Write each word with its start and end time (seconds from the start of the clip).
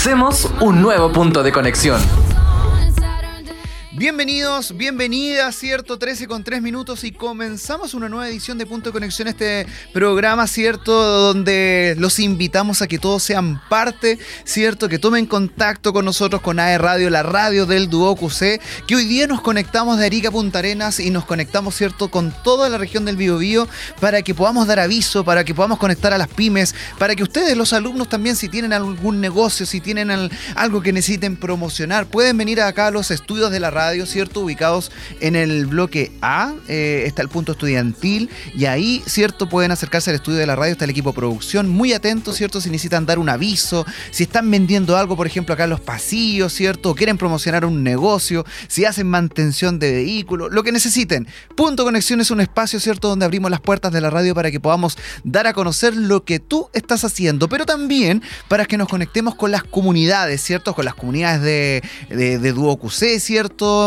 Hacemos 0.00 0.50
un 0.62 0.80
nuevo 0.80 1.12
punto 1.12 1.42
de 1.42 1.52
conexión. 1.52 2.00
Bienvenidos, 4.00 4.74
bienvenidas, 4.78 5.54
¿cierto? 5.56 5.98
13 5.98 6.26
con 6.26 6.42
3 6.42 6.62
minutos 6.62 7.04
y 7.04 7.12
comenzamos 7.12 7.92
una 7.92 8.08
nueva 8.08 8.30
edición 8.30 8.56
de 8.56 8.64
Punto 8.64 8.88
de 8.88 8.94
Conexión, 8.94 9.28
este 9.28 9.66
programa, 9.92 10.46
¿cierto? 10.46 10.90
Donde 10.94 11.94
los 11.98 12.18
invitamos 12.18 12.80
a 12.80 12.88
que 12.88 12.98
todos 12.98 13.22
sean 13.22 13.60
parte, 13.68 14.18
¿cierto? 14.44 14.88
Que 14.88 14.98
tomen 14.98 15.26
contacto 15.26 15.92
con 15.92 16.06
nosotros, 16.06 16.40
con 16.40 16.58
AE 16.58 16.78
Radio, 16.78 17.10
la 17.10 17.22
radio 17.22 17.66
del 17.66 17.90
Duo 17.90 18.16
QC, 18.16 18.58
que 18.86 18.96
hoy 18.96 19.04
día 19.04 19.26
nos 19.26 19.42
conectamos 19.42 19.98
de 19.98 20.06
Arica 20.06 20.28
a 20.28 20.32
Punta 20.32 20.60
Arenas 20.60 20.98
y 20.98 21.10
nos 21.10 21.26
conectamos, 21.26 21.74
¿cierto? 21.74 22.10
Con 22.10 22.32
toda 22.42 22.70
la 22.70 22.78
región 22.78 23.04
del 23.04 23.16
Biobío 23.18 23.68
para 24.00 24.22
que 24.22 24.34
podamos 24.34 24.66
dar 24.66 24.80
aviso, 24.80 25.26
para 25.26 25.44
que 25.44 25.54
podamos 25.54 25.78
conectar 25.78 26.14
a 26.14 26.16
las 26.16 26.28
pymes, 26.28 26.74
para 26.98 27.14
que 27.14 27.22
ustedes, 27.22 27.54
los 27.54 27.74
alumnos 27.74 28.08
también, 28.08 28.34
si 28.34 28.48
tienen 28.48 28.72
algún 28.72 29.20
negocio, 29.20 29.66
si 29.66 29.82
tienen 29.82 30.30
algo 30.54 30.80
que 30.80 30.94
necesiten 30.94 31.36
promocionar, 31.36 32.06
pueden 32.06 32.38
venir 32.38 32.62
acá 32.62 32.86
a 32.86 32.90
los 32.90 33.10
estudios 33.10 33.50
de 33.50 33.60
la 33.60 33.70
radio 33.70 33.89
¿cierto? 34.06 34.40
Ubicados 34.40 34.90
en 35.20 35.36
el 35.36 35.66
bloque 35.66 36.12
A, 36.22 36.54
eh, 36.68 37.04
está 37.06 37.22
el 37.22 37.28
punto 37.28 37.52
estudiantil 37.52 38.30
y 38.56 38.66
ahí, 38.66 39.02
¿cierto? 39.06 39.48
Pueden 39.48 39.70
acercarse 39.70 40.10
al 40.10 40.16
estudio 40.16 40.38
de 40.38 40.46
la 40.46 40.56
radio, 40.56 40.72
está 40.72 40.84
el 40.84 40.90
equipo 40.90 41.12
producción, 41.12 41.68
muy 41.68 41.92
atentos, 41.92 42.36
¿cierto? 42.36 42.60
Si 42.60 42.70
necesitan 42.70 43.06
dar 43.06 43.18
un 43.18 43.28
aviso, 43.28 43.86
si 44.10 44.24
están 44.24 44.50
vendiendo 44.50 44.96
algo, 44.96 45.16
por 45.16 45.26
ejemplo, 45.26 45.54
acá 45.54 45.64
en 45.64 45.70
los 45.70 45.80
pasillos, 45.80 46.52
¿cierto? 46.52 46.90
O 46.90 46.94
quieren 46.94 47.18
promocionar 47.18 47.64
un 47.64 47.82
negocio, 47.82 48.44
si 48.68 48.84
hacen 48.84 49.08
mantención 49.08 49.78
de 49.78 49.92
vehículos, 49.92 50.52
lo 50.52 50.62
que 50.62 50.72
necesiten. 50.72 51.26
Punto 51.56 51.84
Conexión 51.84 52.20
es 52.20 52.30
un 52.30 52.40
espacio, 52.40 52.80
¿cierto? 52.80 53.08
Donde 53.08 53.24
abrimos 53.24 53.50
las 53.50 53.60
puertas 53.60 53.92
de 53.92 54.00
la 54.00 54.10
radio 54.10 54.34
para 54.34 54.50
que 54.50 54.60
podamos 54.60 54.96
dar 55.24 55.46
a 55.46 55.52
conocer 55.52 55.96
lo 55.96 56.24
que 56.24 56.38
tú 56.38 56.68
estás 56.72 57.04
haciendo, 57.04 57.48
pero 57.48 57.66
también 57.66 58.22
para 58.48 58.66
que 58.66 58.76
nos 58.76 58.88
conectemos 58.88 59.34
con 59.34 59.50
las 59.50 59.64
comunidades, 59.64 60.42
¿cierto? 60.42 60.74
Con 60.74 60.84
las 60.84 60.94
comunidades 60.94 61.42
de, 61.42 61.82
de, 62.08 62.38
de 62.38 62.52
QC, 62.52 63.20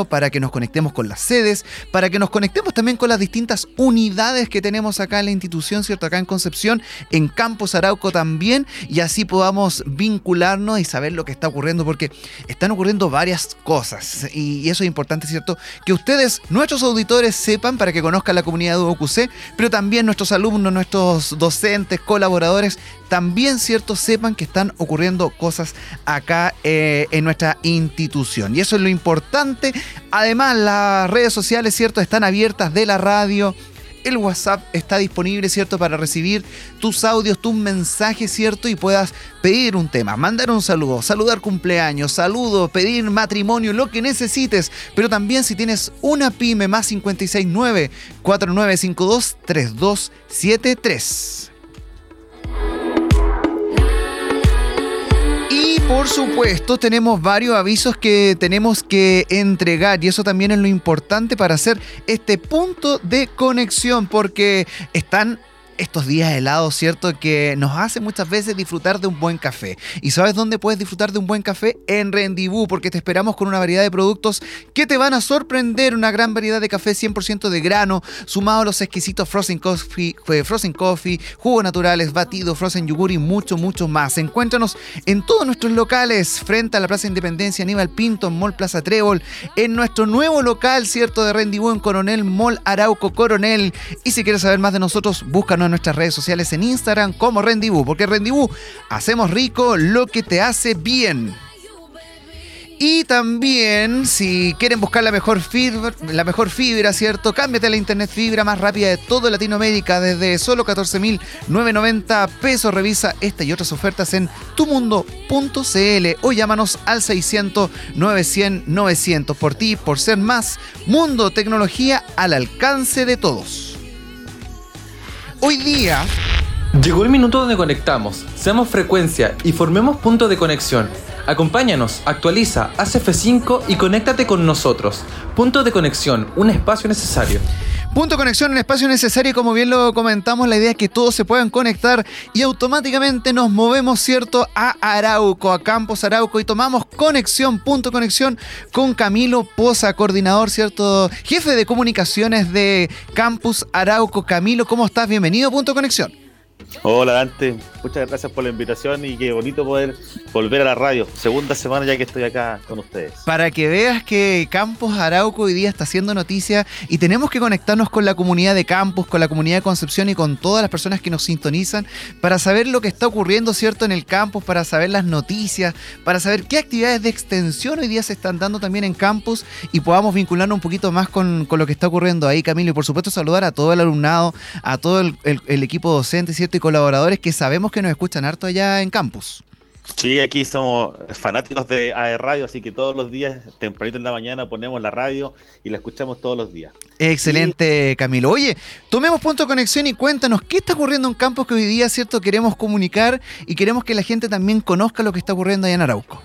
para 0.09 0.29
que 0.29 0.39
nos 0.39 0.51
conectemos 0.51 0.93
con 0.93 1.07
las 1.07 1.19
sedes, 1.19 1.65
para 1.91 2.09
que 2.09 2.19
nos 2.19 2.29
conectemos 2.29 2.73
también 2.73 2.97
con 2.97 3.09
las 3.09 3.19
distintas 3.19 3.67
unidades 3.77 4.49
que 4.49 4.61
tenemos 4.61 4.99
acá 4.99 5.19
en 5.19 5.25
la 5.25 5.31
institución, 5.31 5.83
¿cierto? 5.83 6.05
Acá 6.05 6.17
en 6.17 6.25
Concepción, 6.25 6.81
en 7.11 7.27
Campos 7.27 7.75
Arauco 7.75 8.11
también, 8.11 8.65
y 8.89 8.99
así 8.99 9.25
podamos 9.25 9.83
vincularnos 9.85 10.79
y 10.79 10.85
saber 10.85 11.13
lo 11.13 11.25
que 11.25 11.31
está 11.31 11.47
ocurriendo, 11.47 11.85
porque 11.85 12.11
están 12.47 12.71
ocurriendo 12.71 13.09
varias 13.09 13.55
cosas, 13.63 14.27
y 14.33 14.69
eso 14.69 14.83
es 14.83 14.87
importante, 14.87 15.27
¿cierto? 15.27 15.57
Que 15.85 15.93
ustedes, 15.93 16.41
nuestros 16.49 16.83
auditores, 16.83 17.35
sepan 17.35 17.77
para 17.77 17.93
que 17.93 18.01
conozcan 18.01 18.35
la 18.35 18.43
comunidad 18.43 18.77
de 18.77 18.83
UQC, 18.83 19.29
pero 19.55 19.69
también 19.69 20.05
nuestros 20.05 20.31
alumnos, 20.31 20.73
nuestros 20.73 21.37
docentes, 21.37 21.99
colaboradores, 21.99 22.79
también, 23.13 23.59
¿cierto?, 23.59 23.95
sepan 23.95 24.33
que 24.33 24.43
están 24.43 24.73
ocurriendo 24.79 25.29
cosas 25.29 25.75
acá 26.03 26.55
eh, 26.63 27.05
en 27.11 27.23
nuestra 27.23 27.59
institución. 27.61 28.55
Y 28.55 28.59
eso 28.59 28.75
es 28.75 28.81
lo 28.81 28.89
importante. 28.89 29.71
Además, 30.09 30.57
las 30.57 31.11
redes 31.11 31.31
sociales, 31.31 31.75
¿cierto?, 31.75 32.01
están 32.01 32.23
abiertas 32.23 32.73
de 32.73 32.87
la 32.87 32.97
radio. 32.97 33.53
El 34.03 34.17
WhatsApp 34.17 34.63
está 34.73 34.97
disponible, 34.97 35.47
¿cierto? 35.49 35.77
Para 35.77 35.95
recibir 35.95 36.43
tus 36.79 37.03
audios, 37.03 37.37
tus 37.37 37.53
mensajes, 37.53 38.31
¿cierto? 38.31 38.67
Y 38.67 38.75
puedas 38.75 39.13
pedir 39.43 39.75
un 39.75 39.89
tema, 39.89 40.17
mandar 40.17 40.49
un 40.49 40.63
saludo, 40.63 41.03
saludar 41.03 41.39
cumpleaños, 41.39 42.13
saludo, 42.13 42.67
pedir 42.67 43.07
matrimonio, 43.11 43.73
lo 43.73 43.91
que 43.91 44.01
necesites. 44.01 44.71
Pero 44.95 45.07
también 45.07 45.43
si 45.43 45.53
tienes 45.53 45.91
una 46.01 46.31
pyme 46.31 46.67
más 46.67 46.87
569 46.87 47.91
4952 48.23 49.37
3273. 49.45 51.52
Por 55.87 56.07
supuesto, 56.07 56.77
tenemos 56.77 57.21
varios 57.21 57.55
avisos 57.55 57.97
que 57.97 58.35
tenemos 58.39 58.83
que 58.83 59.25
entregar 59.29 60.03
y 60.03 60.07
eso 60.07 60.23
también 60.23 60.51
es 60.51 60.57
lo 60.57 60.67
importante 60.67 61.35
para 61.35 61.55
hacer 61.55 61.79
este 62.07 62.37
punto 62.37 62.99
de 62.99 63.27
conexión 63.27 64.07
porque 64.07 64.67
están 64.93 65.39
estos 65.83 66.07
días 66.07 66.31
helados, 66.33 66.75
¿cierto? 66.75 67.17
Que 67.19 67.55
nos 67.57 67.77
hace 67.77 67.99
muchas 67.99 68.29
veces 68.29 68.55
disfrutar 68.55 68.99
de 68.99 69.07
un 69.07 69.19
buen 69.19 69.37
café. 69.37 69.77
¿Y 70.01 70.11
sabes 70.11 70.33
dónde 70.33 70.57
puedes 70.57 70.79
disfrutar 70.79 71.11
de 71.11 71.19
un 71.19 71.27
buen 71.27 71.41
café? 71.41 71.77
En 71.87 72.11
Rendibú, 72.11 72.67
porque 72.67 72.89
te 72.89 72.97
esperamos 72.97 73.35
con 73.35 73.47
una 73.47 73.59
variedad 73.59 73.83
de 73.83 73.91
productos 73.91 74.41
que 74.73 74.87
te 74.87 74.97
van 74.97 75.13
a 75.13 75.21
sorprender. 75.21 75.93
Una 75.93 76.11
gran 76.11 76.33
variedad 76.33 76.61
de 76.61 76.69
café 76.69 76.91
100% 76.91 77.49
de 77.49 77.61
grano, 77.61 78.01
sumado 78.25 78.61
a 78.61 78.65
los 78.65 78.81
exquisitos 78.81 79.29
frozen 79.29 79.59
coffee, 79.59 80.15
eh, 80.29 80.43
frozen 80.43 80.73
coffee, 80.73 81.19
jugos 81.37 81.63
naturales, 81.63 82.13
batido, 82.13 82.55
frozen 82.55 82.87
yogur 82.87 83.11
y 83.11 83.17
mucho, 83.17 83.57
mucho 83.57 83.87
más. 83.87 84.17
Encuéntranos 84.17 84.77
en 85.05 85.25
todos 85.25 85.45
nuestros 85.45 85.73
locales, 85.73 86.39
frente 86.39 86.77
a 86.77 86.79
la 86.79 86.87
Plaza 86.87 87.07
Independencia, 87.07 87.63
Aníbal 87.63 87.89
Pinto, 87.89 88.27
en 88.27 88.39
Mall 88.39 88.55
Plaza 88.55 88.81
Trébol, 88.81 89.21
en 89.55 89.75
nuestro 89.75 90.05
nuevo 90.05 90.41
local, 90.41 90.87
¿cierto? 90.87 91.23
De 91.23 91.33
Rendibú 91.33 91.71
en 91.71 91.79
Coronel, 91.79 92.23
Mall 92.23 92.61
Arauco 92.63 93.13
Coronel. 93.13 93.73
Y 94.03 94.11
si 94.11 94.23
quieres 94.23 94.41
saber 94.41 94.59
más 94.59 94.73
de 94.73 94.79
nosotros, 94.79 95.25
búscanos 95.27 95.65
en 95.65 95.72
nuestras 95.73 95.95
redes 95.95 96.13
sociales 96.13 96.53
en 96.53 96.63
Instagram 96.63 97.13
como 97.13 97.41
Rendibú, 97.41 97.83
porque 97.83 98.05
Rendibú 98.05 98.49
hacemos 98.89 99.31
rico 99.31 99.75
lo 99.75 100.07
que 100.07 100.23
te 100.23 100.39
hace 100.39 100.75
bien. 100.75 101.35
Y 102.85 103.05
también, 103.05 104.05
si 104.05 104.55
quieren 104.59 104.81
buscar 104.81 105.05
la 105.05 105.11
mejor 105.13 105.39
fibra, 105.39 105.93
la 106.11 106.25
mejor 106.25 106.49
fibra, 106.49 106.91
¿cierto? 106.91 107.31
Cámbiate 107.31 107.67
a 107.67 107.69
la 107.69 107.77
internet 107.77 108.09
fibra 108.09 108.43
más 108.43 108.59
rápida 108.59 108.89
de 108.89 108.97
toda 108.97 109.31
Latinoamérica 109.31 110.01
desde 110.01 110.37
solo 110.37 110.65
14.990 110.65 112.29
pesos. 112.41 112.73
Revisa 112.73 113.15
esta 113.21 113.45
y 113.45 113.53
otras 113.53 113.71
ofertas 113.71 114.13
en 114.13 114.29
tumundo.cl 114.55 116.07
o 116.21 116.31
llámanos 116.33 116.77
al 116.85 117.01
600 117.01 117.69
900 117.95 118.67
900 118.67 119.37
por 119.37 119.55
ti, 119.55 119.77
por 119.77 119.97
ser 119.97 120.17
más 120.17 120.59
mundo 120.85 121.31
tecnología 121.31 122.03
al 122.17 122.33
alcance 122.33 123.05
de 123.05 123.15
todos. 123.15 123.72
Hoy 125.45 125.57
día... 125.57 126.05
Llegó 126.81 127.03
el 127.03 127.09
minuto 127.09 127.41
donde 127.41 127.57
conectamos, 127.57 128.25
seamos 128.33 128.69
frecuencia 128.69 129.35
y 129.43 129.51
formemos 129.51 129.97
punto 129.97 130.29
de 130.29 130.37
conexión. 130.37 130.89
Acompáñanos, 131.27 132.01
actualiza, 132.05 132.71
haz 132.77 132.95
F5 132.95 133.63
y 133.67 133.75
conéctate 133.75 134.25
con 134.25 134.45
nosotros. 134.45 135.03
Punto 135.35 135.65
de 135.65 135.73
conexión, 135.73 136.27
un 136.37 136.49
espacio 136.49 136.87
necesario. 136.87 137.41
Punto 137.93 138.17
conexión, 138.17 138.49
un 138.49 138.57
espacio 138.57 138.87
necesario 138.87 139.35
como 139.35 139.53
bien 139.53 139.69
lo 139.69 139.93
comentamos, 139.93 140.47
la 140.47 140.57
idea 140.57 140.71
es 140.71 140.75
que 140.75 140.89
todos 140.89 141.13
se 141.13 141.25
puedan 141.25 141.51
conectar 141.51 142.03
y 142.33 142.41
automáticamente 142.41 143.33
nos 143.33 143.51
movemos, 143.51 143.99
¿cierto?, 143.99 144.47
a 144.55 144.75
Arauco, 144.81 145.51
a 145.51 145.61
Campos 145.61 146.03
Arauco 146.03 146.39
y 146.39 146.43
tomamos 146.43 146.87
conexión, 146.87 147.59
punto 147.59 147.91
conexión 147.91 148.39
con 148.71 148.95
Camilo 148.95 149.43
Poza, 149.43 149.93
coordinador, 149.93 150.49
¿cierto?, 150.49 151.07
jefe 151.23 151.51
de 151.51 151.67
comunicaciones 151.67 152.51
de 152.51 152.89
Campus 153.13 153.63
Arauco. 153.71 154.25
Camilo, 154.25 154.65
¿cómo 154.65 154.87
estás? 154.87 155.07
Bienvenido 155.07 155.51
Punto 155.51 155.75
Conexión. 155.75 156.11
Hola 156.81 157.13
Dante, 157.13 157.57
muchas 157.83 158.07
gracias 158.07 158.31
por 158.31 158.43
la 158.45 158.49
invitación 158.49 159.03
y 159.03 159.17
qué 159.17 159.33
bonito 159.33 159.65
poder 159.65 159.95
volver 160.31 160.61
a 160.61 160.65
la 160.65 160.75
radio. 160.75 161.05
Segunda 161.15 161.53
semana 161.53 161.85
ya 161.85 161.97
que 161.97 162.03
estoy 162.03 162.23
acá 162.23 162.61
con 162.67 162.79
ustedes. 162.79 163.13
Para 163.25 163.51
que 163.51 163.67
veas 163.67 164.03
que 164.03 164.47
Campos 164.49 164.97
Arauco 164.97 165.43
hoy 165.43 165.53
día 165.53 165.69
está 165.69 165.83
haciendo 165.83 166.13
noticia 166.13 166.65
y 166.87 166.97
tenemos 166.97 167.29
que 167.29 167.41
conectarnos 167.41 167.89
con 167.89 168.05
la 168.05 168.15
comunidad 168.15 168.55
de 168.55 168.63
Campos, 168.63 169.05
con 169.05 169.19
la 169.19 169.27
comunidad 169.27 169.57
de 169.57 169.61
Concepción 169.61 170.07
y 170.07 170.15
con 170.15 170.37
todas 170.37 170.61
las 170.61 170.71
personas 170.71 171.01
que 171.01 171.09
nos 171.09 171.23
sintonizan 171.23 171.85
para 172.21 172.39
saber 172.39 172.67
lo 172.67 172.79
que 172.79 172.87
está 172.87 173.05
ocurriendo, 173.05 173.53
¿cierto?, 173.53 173.83
en 173.83 173.91
el 173.91 174.05
campus, 174.05 174.43
para 174.43 174.63
saber 174.63 174.89
las 174.89 175.03
noticias, 175.03 175.73
para 176.05 176.19
saber 176.21 176.45
qué 176.45 176.59
actividades 176.59 177.01
de 177.01 177.09
extensión 177.09 177.79
hoy 177.79 177.89
día 177.89 178.01
se 178.01 178.13
están 178.13 178.39
dando 178.39 178.59
también 178.59 178.85
en 178.85 178.93
campus 178.93 179.45
y 179.71 179.81
podamos 179.81 180.13
vincularnos 180.13 180.55
un 180.55 180.61
poquito 180.61 180.91
más 180.91 181.09
con, 181.09 181.47
lo 181.49 181.65
que 181.65 181.73
está 181.73 181.87
ocurriendo 181.87 182.27
ahí, 182.29 182.41
Camilo. 182.43 182.71
Y 182.71 182.73
por 182.73 182.85
supuesto 182.85 183.11
saludar 183.11 183.43
a 183.43 183.51
todo 183.51 183.73
el 183.73 183.81
alumnado, 183.81 184.33
a 184.61 184.77
todo 184.77 185.01
el, 185.01 185.17
el 185.23 185.63
equipo 185.63 185.91
docente, 185.91 186.33
¿cierto? 186.33 186.57
Y 186.57 186.59
colaboradores 186.61 187.19
que 187.19 187.33
sabemos 187.33 187.72
que 187.73 187.81
nos 187.81 187.91
escuchan 187.91 188.23
harto 188.23 188.47
allá 188.47 188.81
en 188.81 188.89
campus. 188.89 189.43
Sí, 189.97 190.19
aquí 190.21 190.45
somos 190.45 190.95
fanáticos 191.09 191.67
de 191.67 191.93
AE 191.93 192.17
Radio, 192.17 192.45
así 192.45 192.61
que 192.61 192.71
todos 192.71 192.95
los 192.95 193.11
días, 193.11 193.39
tempranito 193.59 193.97
en 193.97 194.03
la 194.03 194.13
mañana, 194.13 194.47
ponemos 194.47 194.81
la 194.81 194.91
radio 194.91 195.33
y 195.61 195.69
la 195.69 195.77
escuchamos 195.77 196.21
todos 196.21 196.37
los 196.37 196.53
días. 196.53 196.73
Excelente, 196.99 197.93
Camilo. 197.97 198.29
Oye, 198.29 198.55
tomemos 198.89 199.19
punto 199.19 199.43
de 199.43 199.47
conexión 199.47 199.85
y 199.85 199.93
cuéntanos 199.93 200.41
qué 200.41 200.57
está 200.57 200.73
ocurriendo 200.73 201.09
en 201.09 201.13
campus 201.13 201.47
que 201.47 201.55
hoy 201.55 201.65
día, 201.65 201.89
¿cierto? 201.89 202.21
Queremos 202.21 202.55
comunicar 202.55 203.19
y 203.45 203.55
queremos 203.55 203.83
que 203.83 203.93
la 203.93 204.03
gente 204.03 204.29
también 204.29 204.61
conozca 204.61 205.03
lo 205.03 205.11
que 205.11 205.19
está 205.19 205.33
ocurriendo 205.33 205.67
allá 205.67 205.75
en 205.75 205.81
Arauco. 205.81 206.23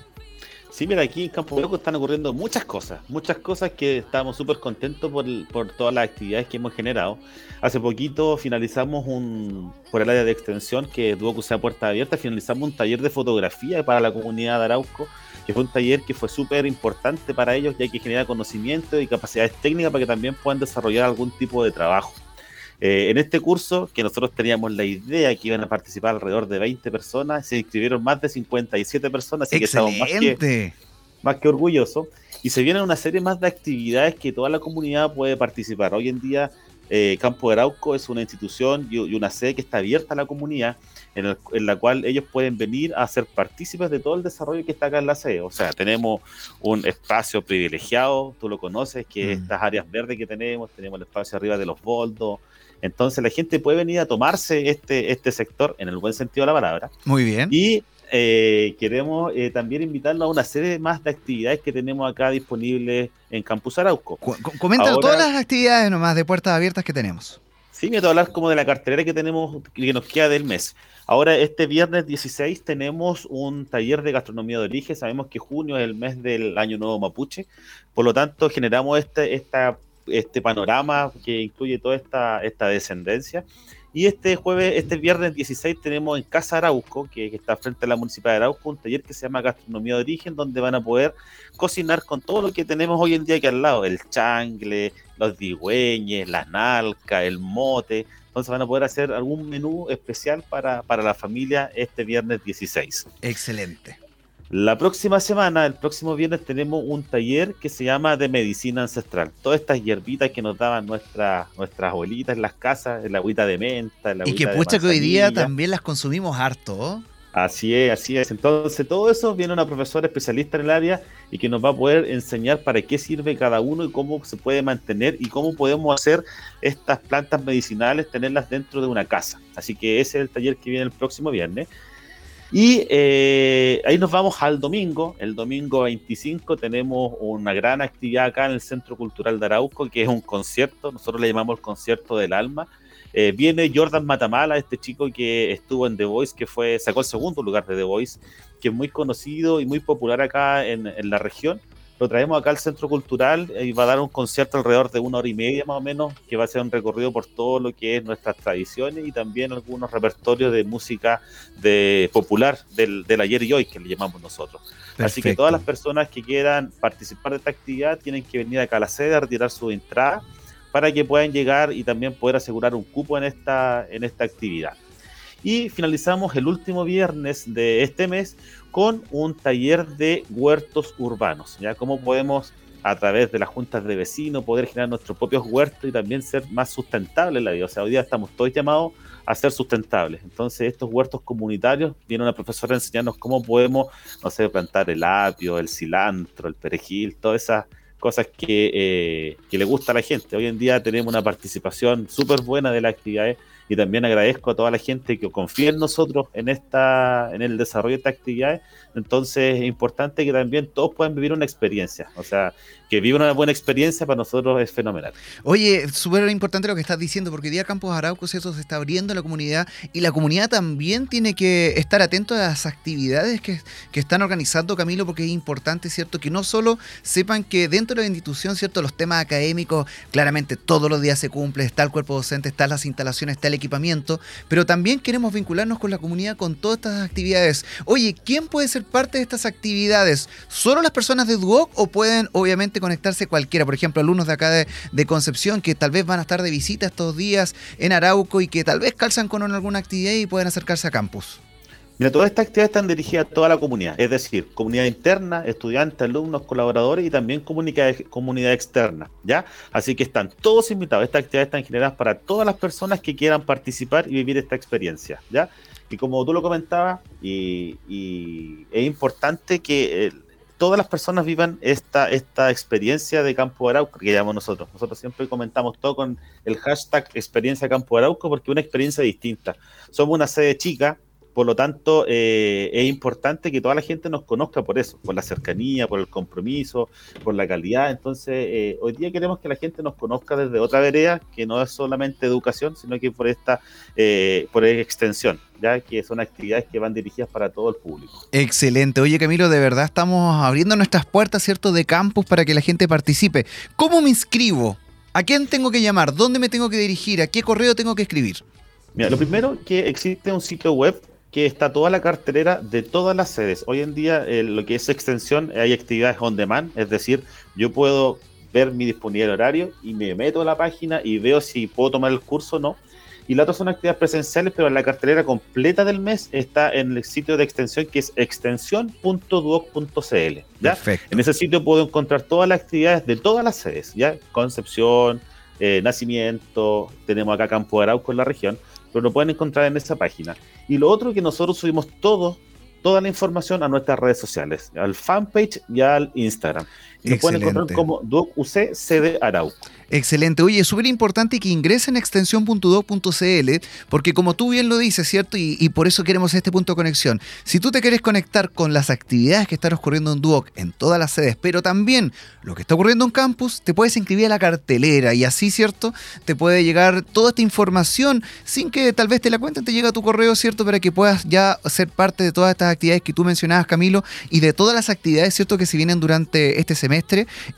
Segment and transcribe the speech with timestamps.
[0.78, 4.60] Sí, mira, aquí en Campo Loco están ocurriendo muchas cosas, muchas cosas que estamos súper
[4.60, 7.18] contentos por, por, todas las actividades que hemos generado.
[7.60, 12.16] Hace poquito finalizamos un, por el área de extensión, que tuvo que sea puerta abierta,
[12.16, 15.08] finalizamos un taller de fotografía para la comunidad de Arauco,
[15.48, 19.08] que fue un taller que fue súper importante para ellos, ya que genera conocimiento y
[19.08, 22.14] capacidades técnicas para que también puedan desarrollar algún tipo de trabajo.
[22.80, 26.60] Eh, en este curso, que nosotros teníamos la idea que iban a participar alrededor de
[26.60, 30.72] 20 personas, se inscribieron más de 57 personas, así que estamos más que,
[31.22, 32.06] más que orgullosos.
[32.42, 35.92] Y se vienen una serie más de actividades que toda la comunidad puede participar.
[35.92, 36.52] Hoy en día,
[36.88, 40.26] eh, Campo de Arauco es una institución y, una sede que está abierta a la
[40.26, 40.76] comunidad,
[41.16, 41.36] en,
[41.66, 45.00] la cual ellos pueden venir a ser partícipes de todo el desarrollo que está acá
[45.00, 45.40] en la sede.
[45.40, 46.20] O sea, tenemos
[46.60, 49.30] un espacio privilegiado, tú lo conoces, que mm.
[49.30, 52.38] estas áreas verdes que tenemos, tenemos el espacio arriba de los boldos,
[52.82, 56.52] entonces la gente puede venir a tomarse este, este sector en el buen sentido de
[56.52, 56.90] la palabra.
[57.04, 57.48] Muy bien.
[57.50, 62.30] Y eh, queremos eh, también invitarlo a una serie más de actividades que tenemos acá
[62.30, 64.18] disponibles en Campus Arauco.
[64.58, 67.40] comenta todas las actividades nomás de puertas abiertas que tenemos.
[67.70, 70.42] Sí, me voy a hablar como de la cartelera que tenemos, que nos queda del
[70.42, 70.74] mes.
[71.06, 74.96] Ahora, este viernes 16 tenemos un taller de gastronomía de origen.
[74.96, 77.46] Sabemos que junio es el mes del Año Nuevo Mapuche.
[77.94, 79.78] Por lo tanto, generamos este, esta
[80.10, 83.44] este panorama que incluye toda esta, esta descendencia.
[83.92, 87.96] Y este jueves, este viernes 16, tenemos en Casa Arauco, que, está frente a la
[87.96, 91.14] Municipalidad de Arauco, un taller que se llama Gastronomía de Origen, donde van a poder
[91.56, 95.38] cocinar con todo lo que tenemos hoy en día aquí al lado: el changle, los
[95.38, 98.06] digüeñes, la nalca, el mote.
[98.26, 103.06] Entonces van a poder hacer algún menú especial para, para la familia este viernes 16.
[103.22, 104.07] Excelente.
[104.50, 109.30] La próxima semana, el próximo viernes, tenemos un taller que se llama de medicina ancestral.
[109.42, 113.58] Todas estas hierbitas que nos daban nuestras nuestras abuelitas en las casas, el agüita de
[113.58, 117.02] menta, Y que pucha que hoy día también las consumimos harto.
[117.32, 118.30] Así es, así es.
[118.30, 121.76] Entonces, todo eso viene una profesora especialista en el área y que nos va a
[121.76, 125.94] poder enseñar para qué sirve cada uno y cómo se puede mantener y cómo podemos
[125.94, 126.24] hacer
[126.62, 129.40] estas plantas medicinales, tenerlas dentro de una casa.
[129.54, 131.68] Así que ese es el taller que viene el próximo viernes.
[132.50, 135.14] Y eh, ahí nos vamos al domingo.
[135.18, 140.02] El domingo 25 tenemos una gran actividad acá en el Centro Cultural de Arauco, que
[140.02, 140.90] es un concierto.
[140.90, 142.66] Nosotros le llamamos el concierto del alma.
[143.12, 147.06] Eh, viene Jordan Matamala, este chico que estuvo en The Voice, que fue, sacó el
[147.06, 148.18] segundo lugar de The Voice,
[148.60, 151.60] que es muy conocido y muy popular acá en, en la región
[151.98, 155.18] lo traemos acá al Centro Cultural y va a dar un concierto alrededor de una
[155.18, 157.74] hora y media más o menos, que va a ser un recorrido por todo lo
[157.74, 161.20] que es nuestras tradiciones y también algunos repertorios de música
[161.60, 164.62] de popular del, ayer y hoy, que le llamamos nosotros.
[164.98, 168.76] Así que todas las personas que quieran participar de esta actividad tienen que venir acá
[168.76, 170.22] a la sede a retirar su entrada
[170.72, 174.76] para que puedan llegar y también poder asegurar un cupo en esta, en esta actividad.
[175.42, 178.36] Y finalizamos el último viernes de este mes
[178.70, 182.52] con un taller de huertos urbanos, ya cómo podemos
[182.82, 186.48] a través de las juntas de vecinos poder generar nuestros propios huertos y también ser
[186.50, 187.64] más sustentables en la vida.
[187.64, 188.92] O sea, hoy día estamos todos llamados
[189.26, 190.22] a ser sustentables.
[190.22, 193.88] Entonces, estos huertos comunitarios, viene una profesora a enseñarnos cómo podemos,
[194.22, 197.66] no sé, plantar el apio, el cilantro, el perejil, todas esas
[197.98, 200.36] cosas que, eh, le gusta a la gente.
[200.36, 203.38] Hoy en día tenemos una participación súper buena de las actividades
[203.68, 207.58] y también agradezco a toda la gente que confía en nosotros en esta en el
[207.58, 208.62] desarrollo de estas actividades.
[208.94, 212.54] Entonces es importante que también todos puedan vivir una experiencia o sea
[212.88, 215.12] que vivan una buena experiencia para nosotros es fenomenal.
[215.44, 219.12] Oye súper importante lo que estás diciendo porque día Campos Araucos eso se está abriendo
[219.12, 223.60] a la comunidad y la comunidad también tiene que estar atento a las actividades que,
[223.92, 228.02] que están organizando Camilo porque es importante cierto que no solo sepan que dentro de
[228.02, 232.14] la institución cierto los temas académicos claramente todos los días se cumple está el cuerpo
[232.14, 236.54] docente está las instalaciones está el equipamiento, pero también queremos vincularnos con la comunidad con
[236.54, 237.64] todas estas actividades.
[237.84, 240.28] Oye, ¿quién puede ser parte de estas actividades?
[240.48, 243.64] ¿Solo las personas de Duoc o pueden obviamente conectarse cualquiera?
[243.64, 244.66] Por ejemplo, alumnos de acá de,
[245.08, 248.62] Concepción que tal vez van a estar de visita estos días en Arauco y que
[248.62, 251.40] tal vez calzan con alguna actividad y pueden acercarse a campus.
[251.98, 256.00] Mira, todas estas actividades están dirigidas a toda la comunidad, es decir, comunidad interna, estudiantes,
[256.00, 259.44] alumnos, colaboradores y también comunidad, comunidad externa, ¿ya?
[259.72, 261.04] Así que están todos invitados.
[261.04, 265.20] Estas actividades están generadas para todas las personas que quieran participar y vivir esta experiencia,
[265.28, 265.50] ¿ya?
[265.90, 267.76] Y como tú lo comentabas, y,
[268.70, 270.12] es importante que eh,
[270.56, 274.68] todas las personas vivan esta, esta experiencia de Campo Arauco, que llamamos nosotros.
[274.72, 279.56] Nosotros siempre comentamos todo con el hashtag experiencia Campo Arauco porque es una experiencia distinta.
[279.90, 280.96] Somos una sede chica,
[281.32, 285.14] por lo tanto, eh, es importante que toda la gente nos conozca por eso, por
[285.14, 286.88] la cercanía, por el compromiso,
[287.22, 287.90] por la calidad.
[287.90, 291.62] Entonces, eh, hoy día queremos que la gente nos conozca desde otra vereda, que no
[291.62, 293.60] es solamente educación, sino que por esta
[293.96, 298.26] eh, por extensión, ya que son actividades que van dirigidas para todo el público.
[298.32, 299.00] Excelente.
[299.00, 302.88] Oye, Camilo, de verdad estamos abriendo nuestras puertas, ¿cierto?, de campus para que la gente
[302.88, 303.46] participe.
[303.76, 304.76] ¿Cómo me inscribo?
[305.12, 306.14] ¿A quién tengo que llamar?
[306.14, 307.22] ¿Dónde me tengo que dirigir?
[307.22, 308.38] ¿A qué correo tengo que escribir?
[308.94, 313.16] Mira, lo primero que existe un sitio web que está toda la cartelera de todas
[313.16, 313.64] las sedes.
[313.66, 317.72] Hoy en día, eh, lo que es extensión, hay actividades on demand, es decir, yo
[317.72, 318.18] puedo
[318.52, 321.90] ver mi disponibilidad de horario y me meto a la página y veo si puedo
[321.90, 322.76] tomar el curso o no.
[323.26, 327.04] Y la otra son actividades presenciales, pero la cartelera completa del mes está en el
[327.04, 330.38] sitio de extensión que es extensión.duoc.cl.
[331.10, 334.16] En ese sitio puedo encontrar todas las actividades de todas las sedes, ¿ya?
[334.32, 335.20] Concepción,
[335.60, 338.58] eh, Nacimiento, tenemos acá Campo de Arauco en la región,
[338.92, 340.36] pero lo pueden encontrar en esa página.
[340.68, 342.38] Y lo otro que nosotros subimos todo,
[342.82, 346.66] toda la información a nuestras redes sociales, al fanpage y al Instagram.
[347.02, 349.56] Y lo pueden encontrar como DuocUC CD Arauco.
[349.90, 350.42] Excelente.
[350.42, 353.50] Oye, es súper importante que ingresen a extensión.doc.cl
[353.88, 355.38] porque como tú bien lo dices, ¿cierto?
[355.38, 357.20] Y, por eso queremos este punto de conexión.
[357.44, 360.98] Si tú te quieres conectar con las actividades que están ocurriendo en Duoc en todas
[360.98, 362.12] las sedes, pero también
[362.42, 365.94] lo que está ocurriendo en campus, te puedes inscribir a la cartelera y así, ¿cierto?
[366.26, 369.88] Te puede llegar toda esta información sin que tal vez te la cuenten, te llega
[369.88, 370.66] a tu correo, ¿cierto?
[370.66, 374.40] Para que puedas ya ser parte de todas estas actividades que tú mencionabas, Camilo, y
[374.40, 375.56] de todas las actividades, ¿cierto?
[375.56, 376.87] Que se vienen durante este semestre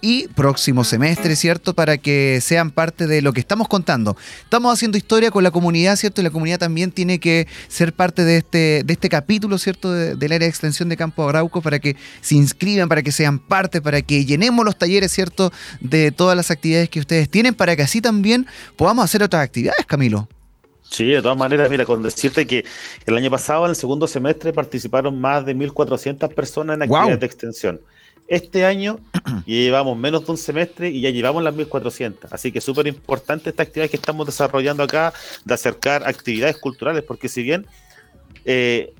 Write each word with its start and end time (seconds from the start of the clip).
y 0.00 0.28
próximo 0.28 0.84
semestre, 0.84 1.36
¿cierto? 1.36 1.74
Para 1.74 1.98
que 1.98 2.40
sean 2.40 2.70
parte 2.70 3.06
de 3.06 3.22
lo 3.22 3.32
que 3.32 3.40
estamos 3.40 3.68
contando. 3.68 4.16
Estamos 4.42 4.72
haciendo 4.72 4.98
historia 4.98 5.30
con 5.30 5.44
la 5.44 5.50
comunidad, 5.50 5.96
¿cierto? 5.96 6.20
Y 6.20 6.24
la 6.24 6.30
comunidad 6.30 6.58
también 6.58 6.90
tiene 6.92 7.18
que 7.18 7.46
ser 7.68 7.92
parte 7.92 8.24
de 8.24 8.38
este, 8.38 8.82
de 8.84 8.92
este 8.92 9.08
capítulo, 9.08 9.58
¿cierto? 9.58 9.92
del 9.92 10.32
área 10.32 10.46
de 10.46 10.48
extensión 10.48 10.88
de 10.88 10.96
Campo 10.96 11.22
Agrauco 11.24 11.62
para 11.62 11.78
que 11.78 11.96
se 12.20 12.34
inscriban, 12.34 12.88
para 12.88 13.02
que 13.02 13.12
sean 13.12 13.38
parte, 13.38 13.80
para 13.80 14.02
que 14.02 14.24
llenemos 14.24 14.64
los 14.64 14.76
talleres, 14.76 15.12
¿cierto? 15.12 15.52
De 15.80 16.12
todas 16.12 16.36
las 16.36 16.50
actividades 16.50 16.88
que 16.88 17.00
ustedes 17.00 17.28
tienen, 17.28 17.54
para 17.54 17.76
que 17.76 17.82
así 17.82 18.00
también 18.00 18.46
podamos 18.76 19.04
hacer 19.04 19.22
otras 19.22 19.42
actividades, 19.42 19.86
Camilo. 19.86 20.28
Sí, 20.90 21.06
de 21.06 21.22
todas 21.22 21.38
maneras, 21.38 21.70
mira, 21.70 21.84
con 21.84 22.02
decirte 22.02 22.46
que 22.46 22.64
el 23.06 23.16
año 23.16 23.30
pasado, 23.30 23.64
en 23.64 23.70
el 23.70 23.76
segundo 23.76 24.08
semestre, 24.08 24.52
participaron 24.52 25.20
más 25.20 25.46
de 25.46 25.54
1.400 25.54 26.34
personas 26.34 26.76
en 26.76 26.82
actividades 26.82 27.20
de 27.20 27.26
extensión. 27.26 27.80
Este 28.30 28.64
año 28.64 29.00
ya 29.26 29.42
llevamos 29.44 29.98
menos 29.98 30.24
de 30.24 30.30
un 30.30 30.38
semestre 30.38 30.88
y 30.88 31.00
ya 31.00 31.10
llevamos 31.10 31.42
las 31.42 31.52
1400. 31.52 32.32
Así 32.32 32.52
que 32.52 32.60
súper 32.60 32.86
importante 32.86 33.50
esta 33.50 33.64
actividad 33.64 33.90
que 33.90 33.96
estamos 33.96 34.24
desarrollando 34.24 34.84
acá 34.84 35.12
de 35.44 35.52
acercar 35.52 36.06
actividades 36.06 36.56
culturales, 36.56 37.02
porque 37.02 37.28
si 37.28 37.42
bien 37.42 37.66
eh, 38.44 38.94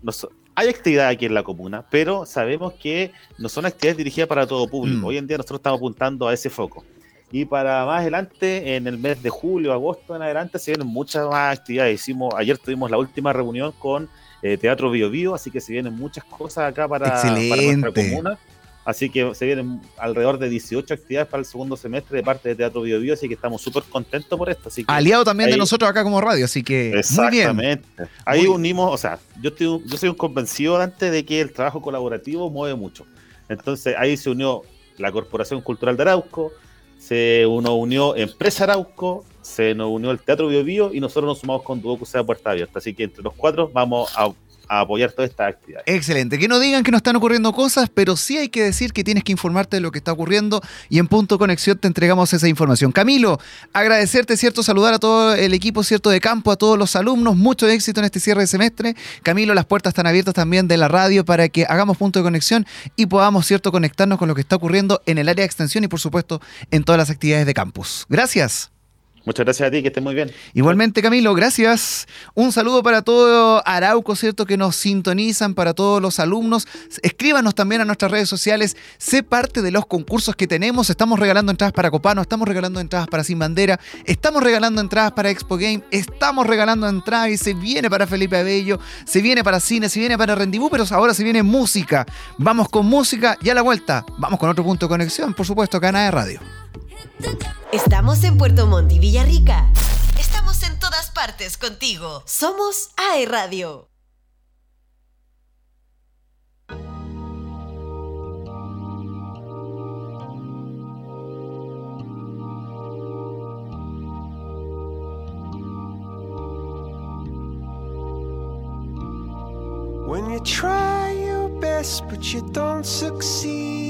hay 0.56 0.68
actividad 0.68 1.06
aquí 1.06 1.26
en 1.26 1.34
la 1.34 1.44
comuna, 1.44 1.87
pero 1.88 2.26
sabemos 2.26 2.72
que 2.72 3.12
no 3.38 3.49
son 3.49 3.66
actividades 3.66 3.99
dirigidas 3.99 4.28
para 4.28 4.49
todo 4.49 4.66
público. 4.68 5.02
Mm. 5.02 5.04
Hoy 5.04 5.16
en 5.18 5.28
día 5.28 5.37
nosotros 5.37 5.60
estamos 5.60 5.78
apuntando 5.78 6.26
a 6.26 6.34
ese 6.34 6.50
foco. 6.50 6.84
Y 7.30 7.44
para 7.44 7.87
más 7.87 8.00
adelante, 8.00 8.75
en 8.75 8.88
el 8.88 8.99
mes 8.99 9.22
de 9.22 9.30
julio, 9.30 9.72
agosto 9.72 10.16
en 10.16 10.22
adelante, 10.22 10.58
se 10.58 10.72
vienen 10.72 10.88
muchas 10.88 11.28
más 11.28 11.56
actividades. 11.56 12.00
Hicimos, 12.00 12.34
ayer 12.37 12.58
tuvimos 12.58 12.90
la 12.90 12.99
última 12.99 13.32
reunión 13.32 13.72
con 13.78 14.08
eh, 14.42 14.56
Teatro 14.56 14.90
Bio 14.90 15.08
Bio, 15.08 15.37
así 15.37 15.52
que 15.52 15.60
se 15.60 15.72
vienen 15.72 15.94
muchas 15.94 16.25
cosas 16.25 16.68
acá 16.68 16.88
para, 16.88 17.10
para 17.22 17.32
nuestra 17.32 17.92
comuna. 17.92 18.37
Así 18.90 19.09
que 19.09 19.37
se 19.37 19.47
vienen 19.47 19.80
alrededor 19.97 20.37
de 20.37 20.49
18 20.49 20.94
actividades 20.94 21.28
para 21.28 21.40
el 21.40 21.47
segundo 21.47 21.76
semestre 21.76 22.16
de 22.16 22.25
parte 22.25 22.49
de 22.49 22.56
Teatro 22.56 22.82
Bio, 22.82 22.99
Bio 22.99 23.14
así 23.14 23.28
que 23.28 23.35
estamos 23.35 23.62
súper 23.62 23.85
contentos 23.85 24.37
por 24.37 24.50
esto. 24.50 24.68
Así 24.68 24.85
Aliado 24.88 25.23
también 25.23 25.49
de 25.49 25.56
nosotros 25.56 25.88
acá 25.88 26.02
como 26.02 26.20
radio, 26.20 26.44
así 26.44 26.64
que 26.64 26.99
exactamente. 26.99 27.87
Ahí 28.25 28.49
unimos, 28.49 28.92
o 28.92 28.99
sea, 28.99 29.20
yo, 29.40 29.50
estoy, 29.50 29.80
yo 29.87 29.97
soy 29.97 30.09
un 30.09 30.16
convencido 30.16 30.76
antes 30.80 31.12
de 31.12 31.25
que 31.25 31.40
el 31.40 31.52
trabajo 31.52 31.80
colaborativo 31.80 32.50
mueve 32.50 32.75
mucho. 32.75 33.06
Entonces 33.49 33.94
ahí 33.97 34.16
se 34.16 34.28
unió 34.28 34.62
la 34.99 35.12
Corporación 35.12 35.61
Cultural 35.61 35.97
de 35.97 36.02
Arauco, 36.02 36.52
se 36.99 37.47
uno 37.47 37.76
unió 37.76 38.16
Empresa 38.16 38.64
Arauco, 38.64 39.25
se 39.40 39.73
nos 39.76 39.88
unió 39.88 40.11
el 40.11 40.18
Teatro 40.18 40.49
Bio, 40.49 40.64
Bio 40.64 40.92
y 40.92 40.99
nosotros 40.99 41.28
nos 41.28 41.38
sumamos 41.38 41.62
con 41.62 41.80
Duoco 41.80 42.04
sea 42.04 42.25
Puerta 42.25 42.50
Abierta. 42.50 42.80
Así 42.80 42.92
que 42.92 43.04
entre 43.04 43.23
los 43.23 43.35
cuatro 43.35 43.70
vamos 43.73 44.11
a 44.16 44.32
a 44.70 44.80
apoyar 44.80 45.10
toda 45.10 45.26
esta 45.26 45.48
actividad. 45.48 45.82
Excelente. 45.84 46.38
Que 46.38 46.46
no 46.46 46.60
digan 46.60 46.84
que 46.84 46.92
no 46.92 46.96
están 46.96 47.16
ocurriendo 47.16 47.52
cosas, 47.52 47.90
pero 47.92 48.16
sí 48.16 48.38
hay 48.38 48.48
que 48.48 48.62
decir 48.62 48.92
que 48.92 49.02
tienes 49.02 49.24
que 49.24 49.32
informarte 49.32 49.76
de 49.76 49.80
lo 49.80 49.90
que 49.90 49.98
está 49.98 50.12
ocurriendo 50.12 50.62
y 50.88 51.00
en 51.00 51.08
Punto 51.08 51.38
Conexión 51.38 51.76
te 51.76 51.88
entregamos 51.88 52.32
esa 52.32 52.46
información. 52.46 52.92
Camilo, 52.92 53.40
agradecerte, 53.72 54.36
¿cierto? 54.36 54.62
Saludar 54.62 54.94
a 54.94 55.00
todo 55.00 55.34
el 55.34 55.54
equipo, 55.54 55.82
¿cierto? 55.82 56.08
De 56.08 56.20
campo, 56.20 56.52
a 56.52 56.56
todos 56.56 56.78
los 56.78 56.94
alumnos. 56.94 57.34
Mucho 57.34 57.66
éxito 57.66 57.98
en 57.98 58.04
este 58.04 58.20
cierre 58.20 58.42
de 58.42 58.46
semestre. 58.46 58.94
Camilo, 59.24 59.54
las 59.54 59.66
puertas 59.66 59.90
están 59.90 60.06
abiertas 60.06 60.34
también 60.34 60.68
de 60.68 60.76
la 60.76 60.86
radio 60.86 61.24
para 61.24 61.48
que 61.48 61.66
hagamos 61.68 61.96
Punto 61.96 62.20
de 62.20 62.22
Conexión 62.22 62.64
y 62.94 63.06
podamos, 63.06 63.46
¿cierto? 63.46 63.72
Conectarnos 63.72 64.20
con 64.20 64.28
lo 64.28 64.36
que 64.36 64.40
está 64.42 64.54
ocurriendo 64.54 65.02
en 65.06 65.18
el 65.18 65.28
área 65.28 65.42
de 65.42 65.46
extensión 65.46 65.82
y, 65.82 65.88
por 65.88 65.98
supuesto, 65.98 66.40
en 66.70 66.84
todas 66.84 66.98
las 66.98 67.10
actividades 67.10 67.44
de 67.44 67.54
campus. 67.54 68.06
Gracias. 68.08 68.70
Muchas 69.24 69.44
gracias 69.44 69.68
a 69.68 69.70
ti, 69.70 69.82
que 69.82 69.88
estés 69.88 70.02
muy 70.02 70.14
bien. 70.14 70.32
Igualmente, 70.54 71.02
Camilo, 71.02 71.34
gracias. 71.34 72.08
Un 72.34 72.52
saludo 72.52 72.82
para 72.82 73.02
todo 73.02 73.62
Arauco, 73.66 74.16
¿cierto? 74.16 74.46
Que 74.46 74.56
nos 74.56 74.76
sintonizan, 74.76 75.54
para 75.54 75.74
todos 75.74 76.00
los 76.00 76.18
alumnos. 76.18 76.66
Escríbanos 77.02 77.54
también 77.54 77.82
a 77.82 77.84
nuestras 77.84 78.10
redes 78.10 78.28
sociales. 78.28 78.76
Sé 78.96 79.22
parte 79.22 79.60
de 79.60 79.70
los 79.70 79.84
concursos 79.86 80.36
que 80.36 80.46
tenemos. 80.46 80.88
Estamos 80.88 81.18
regalando 81.18 81.50
entradas 81.50 81.72
para 81.72 81.90
Copano, 81.90 82.22
estamos 82.22 82.48
regalando 82.48 82.80
entradas 82.80 83.08
para 83.08 83.22
Sin 83.22 83.38
Bandera, 83.38 83.78
estamos 84.04 84.42
regalando 84.42 84.80
entradas 84.80 85.12
para 85.12 85.30
Expo 85.30 85.56
Game, 85.56 85.82
estamos 85.90 86.46
regalando 86.46 86.88
entradas 86.88 87.30
y 87.30 87.36
se 87.36 87.54
viene 87.54 87.90
para 87.90 88.06
Felipe 88.06 88.38
Abello, 88.38 88.80
se 89.04 89.20
viene 89.20 89.44
para 89.44 89.60
cine, 89.60 89.88
se 89.88 90.00
viene 90.00 90.16
para 90.16 90.34
Rendibú, 90.34 90.70
pero 90.70 90.84
ahora 90.90 91.12
se 91.12 91.24
viene 91.24 91.42
música. 91.42 92.06
Vamos 92.38 92.68
con 92.68 92.86
música 92.86 93.36
y 93.42 93.50
a 93.50 93.54
la 93.54 93.62
vuelta, 93.62 94.04
vamos 94.18 94.38
con 94.38 94.48
otro 94.48 94.64
punto 94.64 94.86
de 94.86 94.90
conexión, 94.90 95.34
por 95.34 95.44
supuesto, 95.44 95.76
acá 95.76 95.92
de 95.92 96.10
Radio. 96.10 96.60
Estamos 97.73 98.25
en 98.25 98.37
Puerto 98.37 98.66
Montt 98.66 98.92
y 98.92 98.99
Villarrica. 98.99 99.71
Estamos 100.19 100.62
en 100.62 100.78
todas 100.78 101.11
partes 101.11 101.57
contigo. 101.57 102.23
Somos 102.26 102.90
AE 102.97 103.26
Radio. 103.26 103.87
When 120.07 120.28
you 120.30 120.40
try 120.40 121.12
your 121.12 121.49
best 121.61 122.02
but 122.09 122.35
you 122.35 122.40
don't 122.52 122.85
succeed 122.85 123.89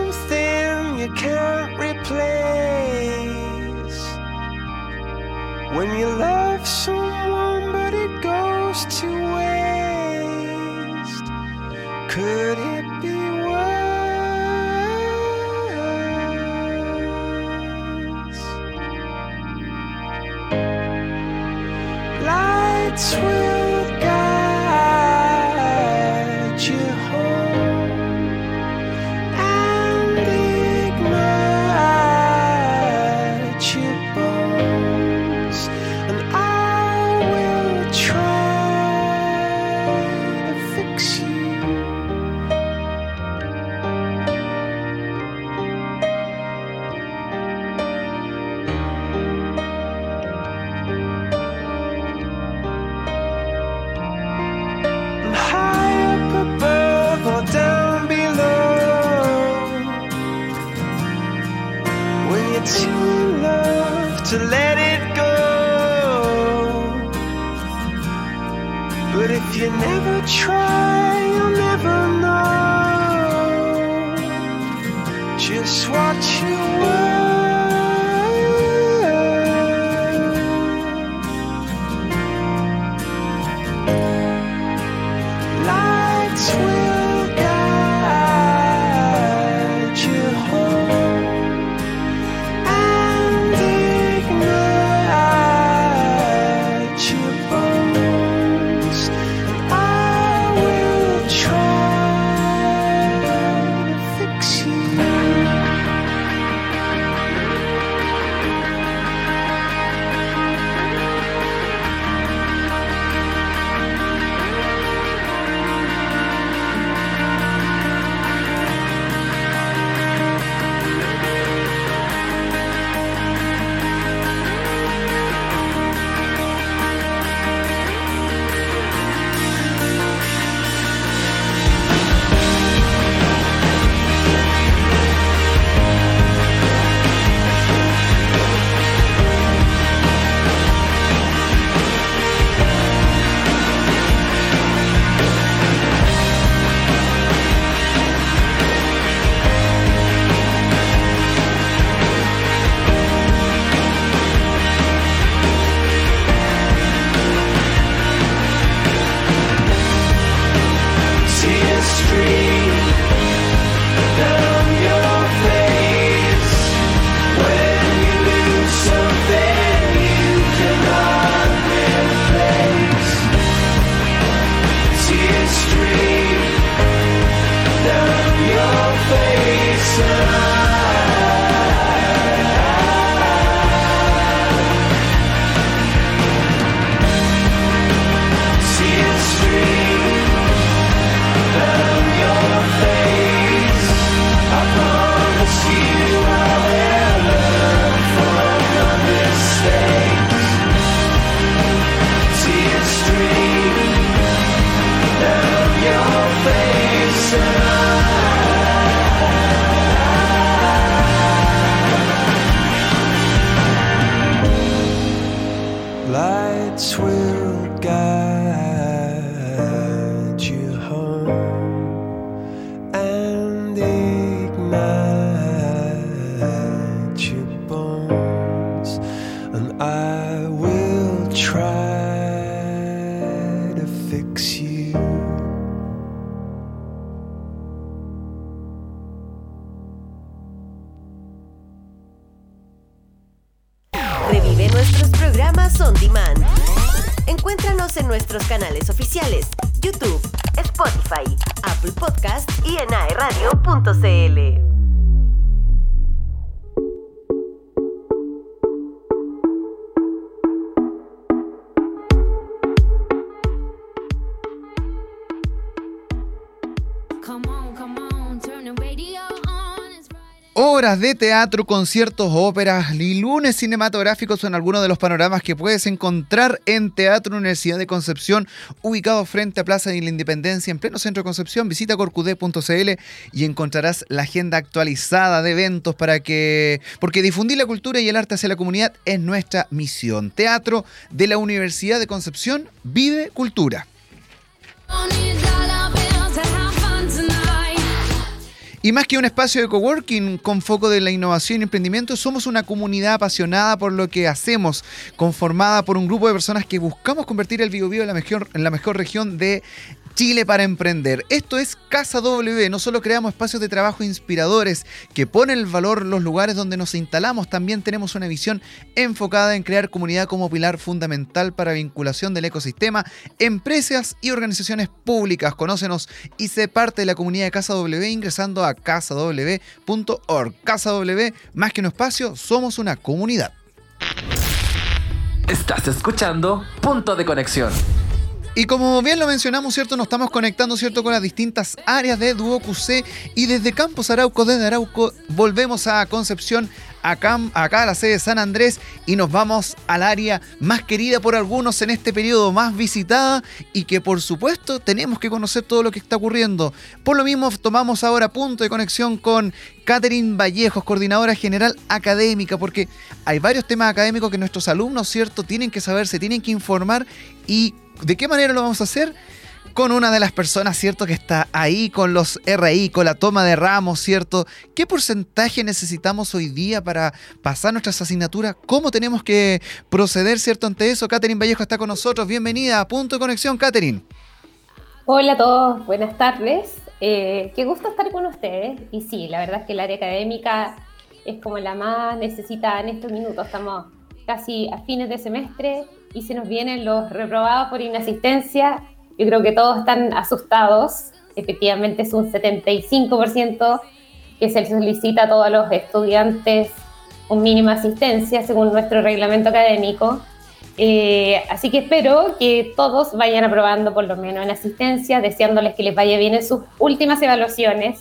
can't 1.15 1.79
replace. 1.79 2.21
When 5.75 5.97
you 5.97 6.07
love 6.07 6.30
De 270.97 271.15
teatro, 271.15 271.65
conciertos, 271.65 272.29
óperas 272.33 272.93
y 272.93 273.21
lunes 273.21 273.55
cinematográficos 273.55 274.41
son 274.41 274.55
algunos 274.55 274.81
de 274.81 274.89
los 274.89 274.97
panoramas 274.97 275.41
que 275.41 275.55
puedes 275.55 275.87
encontrar 275.87 276.59
en 276.65 276.91
Teatro 276.91 277.37
Universidad 277.37 277.77
de 277.77 277.87
Concepción, 277.87 278.45
ubicado 278.81 279.23
frente 279.25 279.61
a 279.61 279.63
Plaza 279.63 279.89
de 279.89 280.01
la 280.01 280.09
Independencia 280.09 280.69
en 280.69 280.79
pleno 280.79 280.99
centro 280.99 281.21
de 281.21 281.23
Concepción. 281.23 281.69
Visita 281.69 281.95
corcudé.cl 281.95 282.99
y 283.31 283.45
encontrarás 283.45 284.03
la 284.09 284.23
agenda 284.23 284.57
actualizada 284.57 285.41
de 285.41 285.51
eventos 285.51 285.95
para 285.95 286.19
que. 286.19 286.81
Porque 286.99 287.21
difundir 287.21 287.57
la 287.57 287.65
cultura 287.65 288.01
y 288.01 288.09
el 288.09 288.17
arte 288.17 288.35
hacia 288.35 288.49
la 288.49 288.57
comunidad 288.57 288.93
es 289.05 289.19
nuestra 289.19 289.67
misión. 289.71 290.29
Teatro 290.29 290.83
de 291.09 291.27
la 291.27 291.37
Universidad 291.37 291.99
de 291.99 292.07
Concepción 292.07 292.67
vive 292.83 293.29
cultura. 293.29 293.87
Y 298.83 298.93
más 298.93 299.05
que 299.05 299.19
un 299.19 299.25
espacio 299.25 299.61
de 299.61 299.67
coworking 299.67 300.39
con 300.39 300.59
foco 300.59 300.89
de 300.89 301.01
la 301.01 301.11
innovación 301.11 301.59
y 301.59 301.63
emprendimiento, 301.63 302.15
somos 302.15 302.47
una 302.47 302.63
comunidad 302.63 303.13
apasionada 303.13 303.77
por 303.77 303.93
lo 303.93 304.07
que 304.07 304.27
hacemos, 304.27 304.83
conformada 305.15 305.85
por 305.85 305.97
un 305.97 306.07
grupo 306.07 306.25
de 306.25 306.33
personas 306.33 306.65
que 306.65 306.79
buscamos 306.79 307.27
convertir 307.27 307.61
el 307.61 307.69
Biobío 307.69 308.01
en 308.01 308.07
la 308.07 308.15
mejor, 308.15 308.49
en 308.55 308.63
la 308.63 308.71
mejor 308.71 308.97
región 308.97 309.37
de 309.37 309.61
Chile 310.13 310.45
para 310.45 310.63
emprender. 310.63 311.25
Esto 311.29 311.57
es 311.57 311.77
Casa 311.89 312.21
W. 312.21 312.69
No 312.69 312.79
solo 312.79 313.01
creamos 313.01 313.33
espacios 313.33 313.61
de 313.61 313.69
trabajo 313.69 314.03
inspiradores 314.03 314.85
que 315.13 315.27
ponen 315.27 315.59
el 315.59 315.65
valor 315.65 316.05
los 316.05 316.21
lugares 316.21 316.55
donde 316.55 316.77
nos 316.77 316.95
instalamos, 316.95 317.49
también 317.49 317.81
tenemos 317.81 318.15
una 318.15 318.27
visión 318.27 318.61
enfocada 318.95 319.55
en 319.55 319.63
crear 319.63 319.89
comunidad 319.89 320.27
como 320.27 320.49
pilar 320.49 320.77
fundamental 320.77 321.53
para 321.53 321.73
vinculación 321.73 322.33
del 322.33 322.45
ecosistema, 322.45 323.05
empresas 323.39 324.17
y 324.21 324.31
organizaciones 324.31 324.89
públicas. 324.89 325.55
Conócenos 325.55 326.09
y 326.37 326.49
sé 326.49 326.67
parte 326.67 327.01
de 327.01 327.05
la 327.05 327.15
comunidad 327.15 327.45
de 327.45 327.51
Casa 327.51 327.73
W 327.73 328.09
ingresando 328.09 328.65
a 328.65 328.73
casaw.org. 328.73 330.53
Casa 330.63 330.91
W, 330.91 331.33
más 331.53 331.73
que 331.73 331.81
un 331.81 331.87
espacio, 331.87 332.35
somos 332.35 332.79
una 332.79 332.95
comunidad. 332.95 333.53
Estás 335.47 335.87
escuchando 335.87 336.63
Punto 336.81 337.15
de 337.15 337.25
Conexión. 337.25 337.71
Y 338.53 338.65
como 338.65 339.01
bien 339.01 339.17
lo 339.17 339.27
mencionamos, 339.27 339.73
¿cierto? 339.73 339.95
Nos 339.95 340.07
estamos 340.07 340.29
conectando, 340.29 340.75
¿cierto? 340.75 341.03
Con 341.03 341.13
las 341.13 341.21
distintas 341.21 341.77
áreas 341.85 342.19
de 342.19 342.35
QC 342.35 343.05
y 343.33 343.45
desde 343.45 343.71
Campos 343.71 344.09
Arauco, 344.09 344.43
desde 344.43 344.67
Arauco, 344.67 345.13
volvemos 345.29 345.87
a 345.87 346.05
Concepción 346.07 346.69
acá, 347.01 347.39
acá 347.53 347.83
a 347.83 347.85
la 347.85 347.95
sede 347.95 348.11
de 348.11 348.19
San 348.19 348.37
Andrés 348.37 348.81
y 349.05 349.15
nos 349.15 349.31
vamos 349.31 349.77
al 349.87 350.03
área 350.03 350.41
más 350.59 350.83
querida 350.83 351.21
por 351.21 351.33
algunos 351.35 351.81
en 351.81 351.91
este 351.91 352.11
periodo, 352.11 352.51
más 352.51 352.75
visitada 352.75 353.41
y 353.71 353.85
que 353.85 354.01
por 354.01 354.21
supuesto 354.21 354.81
tenemos 354.81 355.17
que 355.17 355.29
conocer 355.29 355.63
todo 355.63 355.81
lo 355.81 355.91
que 355.91 355.99
está 355.99 356.17
ocurriendo. 356.17 356.73
Por 357.05 357.15
lo 357.15 357.23
mismo 357.23 357.49
tomamos 357.51 358.03
ahora 358.03 358.27
punto 358.33 358.65
de 358.65 358.69
conexión 358.69 359.17
con 359.17 359.53
Catherine 359.85 360.35
Vallejos, 360.35 360.83
coordinadora 360.83 361.35
general 361.35 361.77
académica, 361.87 362.57
porque 362.57 362.89
hay 363.23 363.39
varios 363.39 363.65
temas 363.65 363.89
académicos 363.89 364.29
que 364.29 364.37
nuestros 364.37 364.67
alumnos, 364.67 365.07
¿cierto?, 365.07 365.43
tienen 365.43 365.71
que 365.71 365.79
saber, 365.79 366.05
se 366.05 366.19
tienen 366.19 366.41
que 366.41 366.51
informar 366.51 367.07
y 367.47 367.73
¿de 368.01 368.17
qué 368.17 368.27
manera 368.27 368.53
lo 368.53 368.61
vamos 368.61 368.81
a 368.81 368.85
hacer? 368.85 369.13
con 369.73 369.91
una 369.91 370.11
de 370.11 370.19
las 370.19 370.31
personas, 370.31 370.77
¿cierto? 370.77 371.05
Que 371.05 371.13
está 371.13 371.47
ahí 371.53 371.89
con 371.89 372.13
los 372.13 372.39
RI, 372.45 372.89
con 372.89 373.05
la 373.05 373.15
toma 373.15 373.43
de 373.45 373.55
ramos, 373.55 373.99
¿cierto? 373.99 374.45
¿Qué 374.75 374.85
porcentaje 374.85 375.63
necesitamos 375.63 376.35
hoy 376.35 376.49
día 376.49 376.83
para 376.83 377.13
pasar 377.41 377.73
nuestras 377.73 378.01
asignaturas? 378.01 378.55
¿Cómo 378.65 378.91
tenemos 378.91 379.23
que 379.23 379.61
proceder, 379.89 380.39
¿cierto? 380.39 380.67
Ante 380.67 380.91
eso, 380.91 381.07
Catherine 381.07 381.39
Vallejo 381.39 381.63
está 381.63 381.77
con 381.77 381.87
nosotros. 381.87 382.27
Bienvenida 382.27 382.79
a 382.79 382.87
Punto 382.87 383.15
de 383.15 383.19
Conexión, 383.19 383.57
Catherine. 383.57 384.01
Hola 385.05 385.33
a 385.33 385.37
todos, 385.37 385.85
buenas 385.85 386.17
tardes. 386.17 386.75
Eh, 386.99 387.51
qué 387.55 387.65
gusto 387.65 387.89
estar 387.89 388.11
con 388.11 388.25
ustedes. 388.25 388.79
Y 388.91 389.01
sí, 389.01 389.27
la 389.27 389.39
verdad 389.39 389.61
es 389.61 389.67
que 389.67 389.73
el 389.73 389.79
área 389.79 389.95
académica 389.95 390.75
es 391.25 391.41
como 391.41 391.57
la 391.59 391.75
más 391.75 392.17
necesitada 392.17 392.81
en 392.81 392.89
estos 392.89 393.11
minutos. 393.11 393.45
Estamos 393.45 393.85
casi 394.31 394.69
a 394.71 394.77
fines 394.79 395.09
de 395.09 395.17
semestre 395.17 395.83
y 396.13 396.21
se 396.21 396.33
nos 396.33 396.47
vienen 396.47 396.85
los 396.85 397.09
reprobados 397.09 397.69
por 397.69 397.81
inasistencia 397.81 398.81
yo 399.21 399.27
creo 399.27 399.43
que 399.43 399.51
todos 399.51 399.77
están 399.77 400.13
asustados. 400.15 401.11
Efectivamente 401.35 402.01
es 402.01 402.11
un 402.11 402.31
75% 402.31 403.81
que 404.39 404.49
se 404.49 404.65
solicita 404.65 405.23
a 405.23 405.29
todos 405.29 405.49
los 405.51 405.71
estudiantes 405.71 406.71
un 407.29 407.43
mínima 407.43 407.73
asistencia 407.73 408.41
según 408.41 408.71
nuestro 408.71 409.03
reglamento 409.03 409.49
académico. 409.49 410.21
Eh, 410.77 411.43
así 411.51 411.69
que 411.69 411.79
espero 411.79 412.35
que 412.39 412.73
todos 412.75 413.15
vayan 413.15 413.43
aprobando 413.43 413.93
por 413.93 414.05
lo 414.05 414.15
menos 414.15 414.43
en 414.43 414.49
asistencia, 414.49 415.21
deseándoles 415.21 415.75
que 415.75 415.83
les 415.83 415.93
vaya 415.93 416.17
bien 416.17 416.33
en 416.33 416.43
sus 416.43 416.61
últimas 416.79 417.21
evaluaciones. 417.21 417.99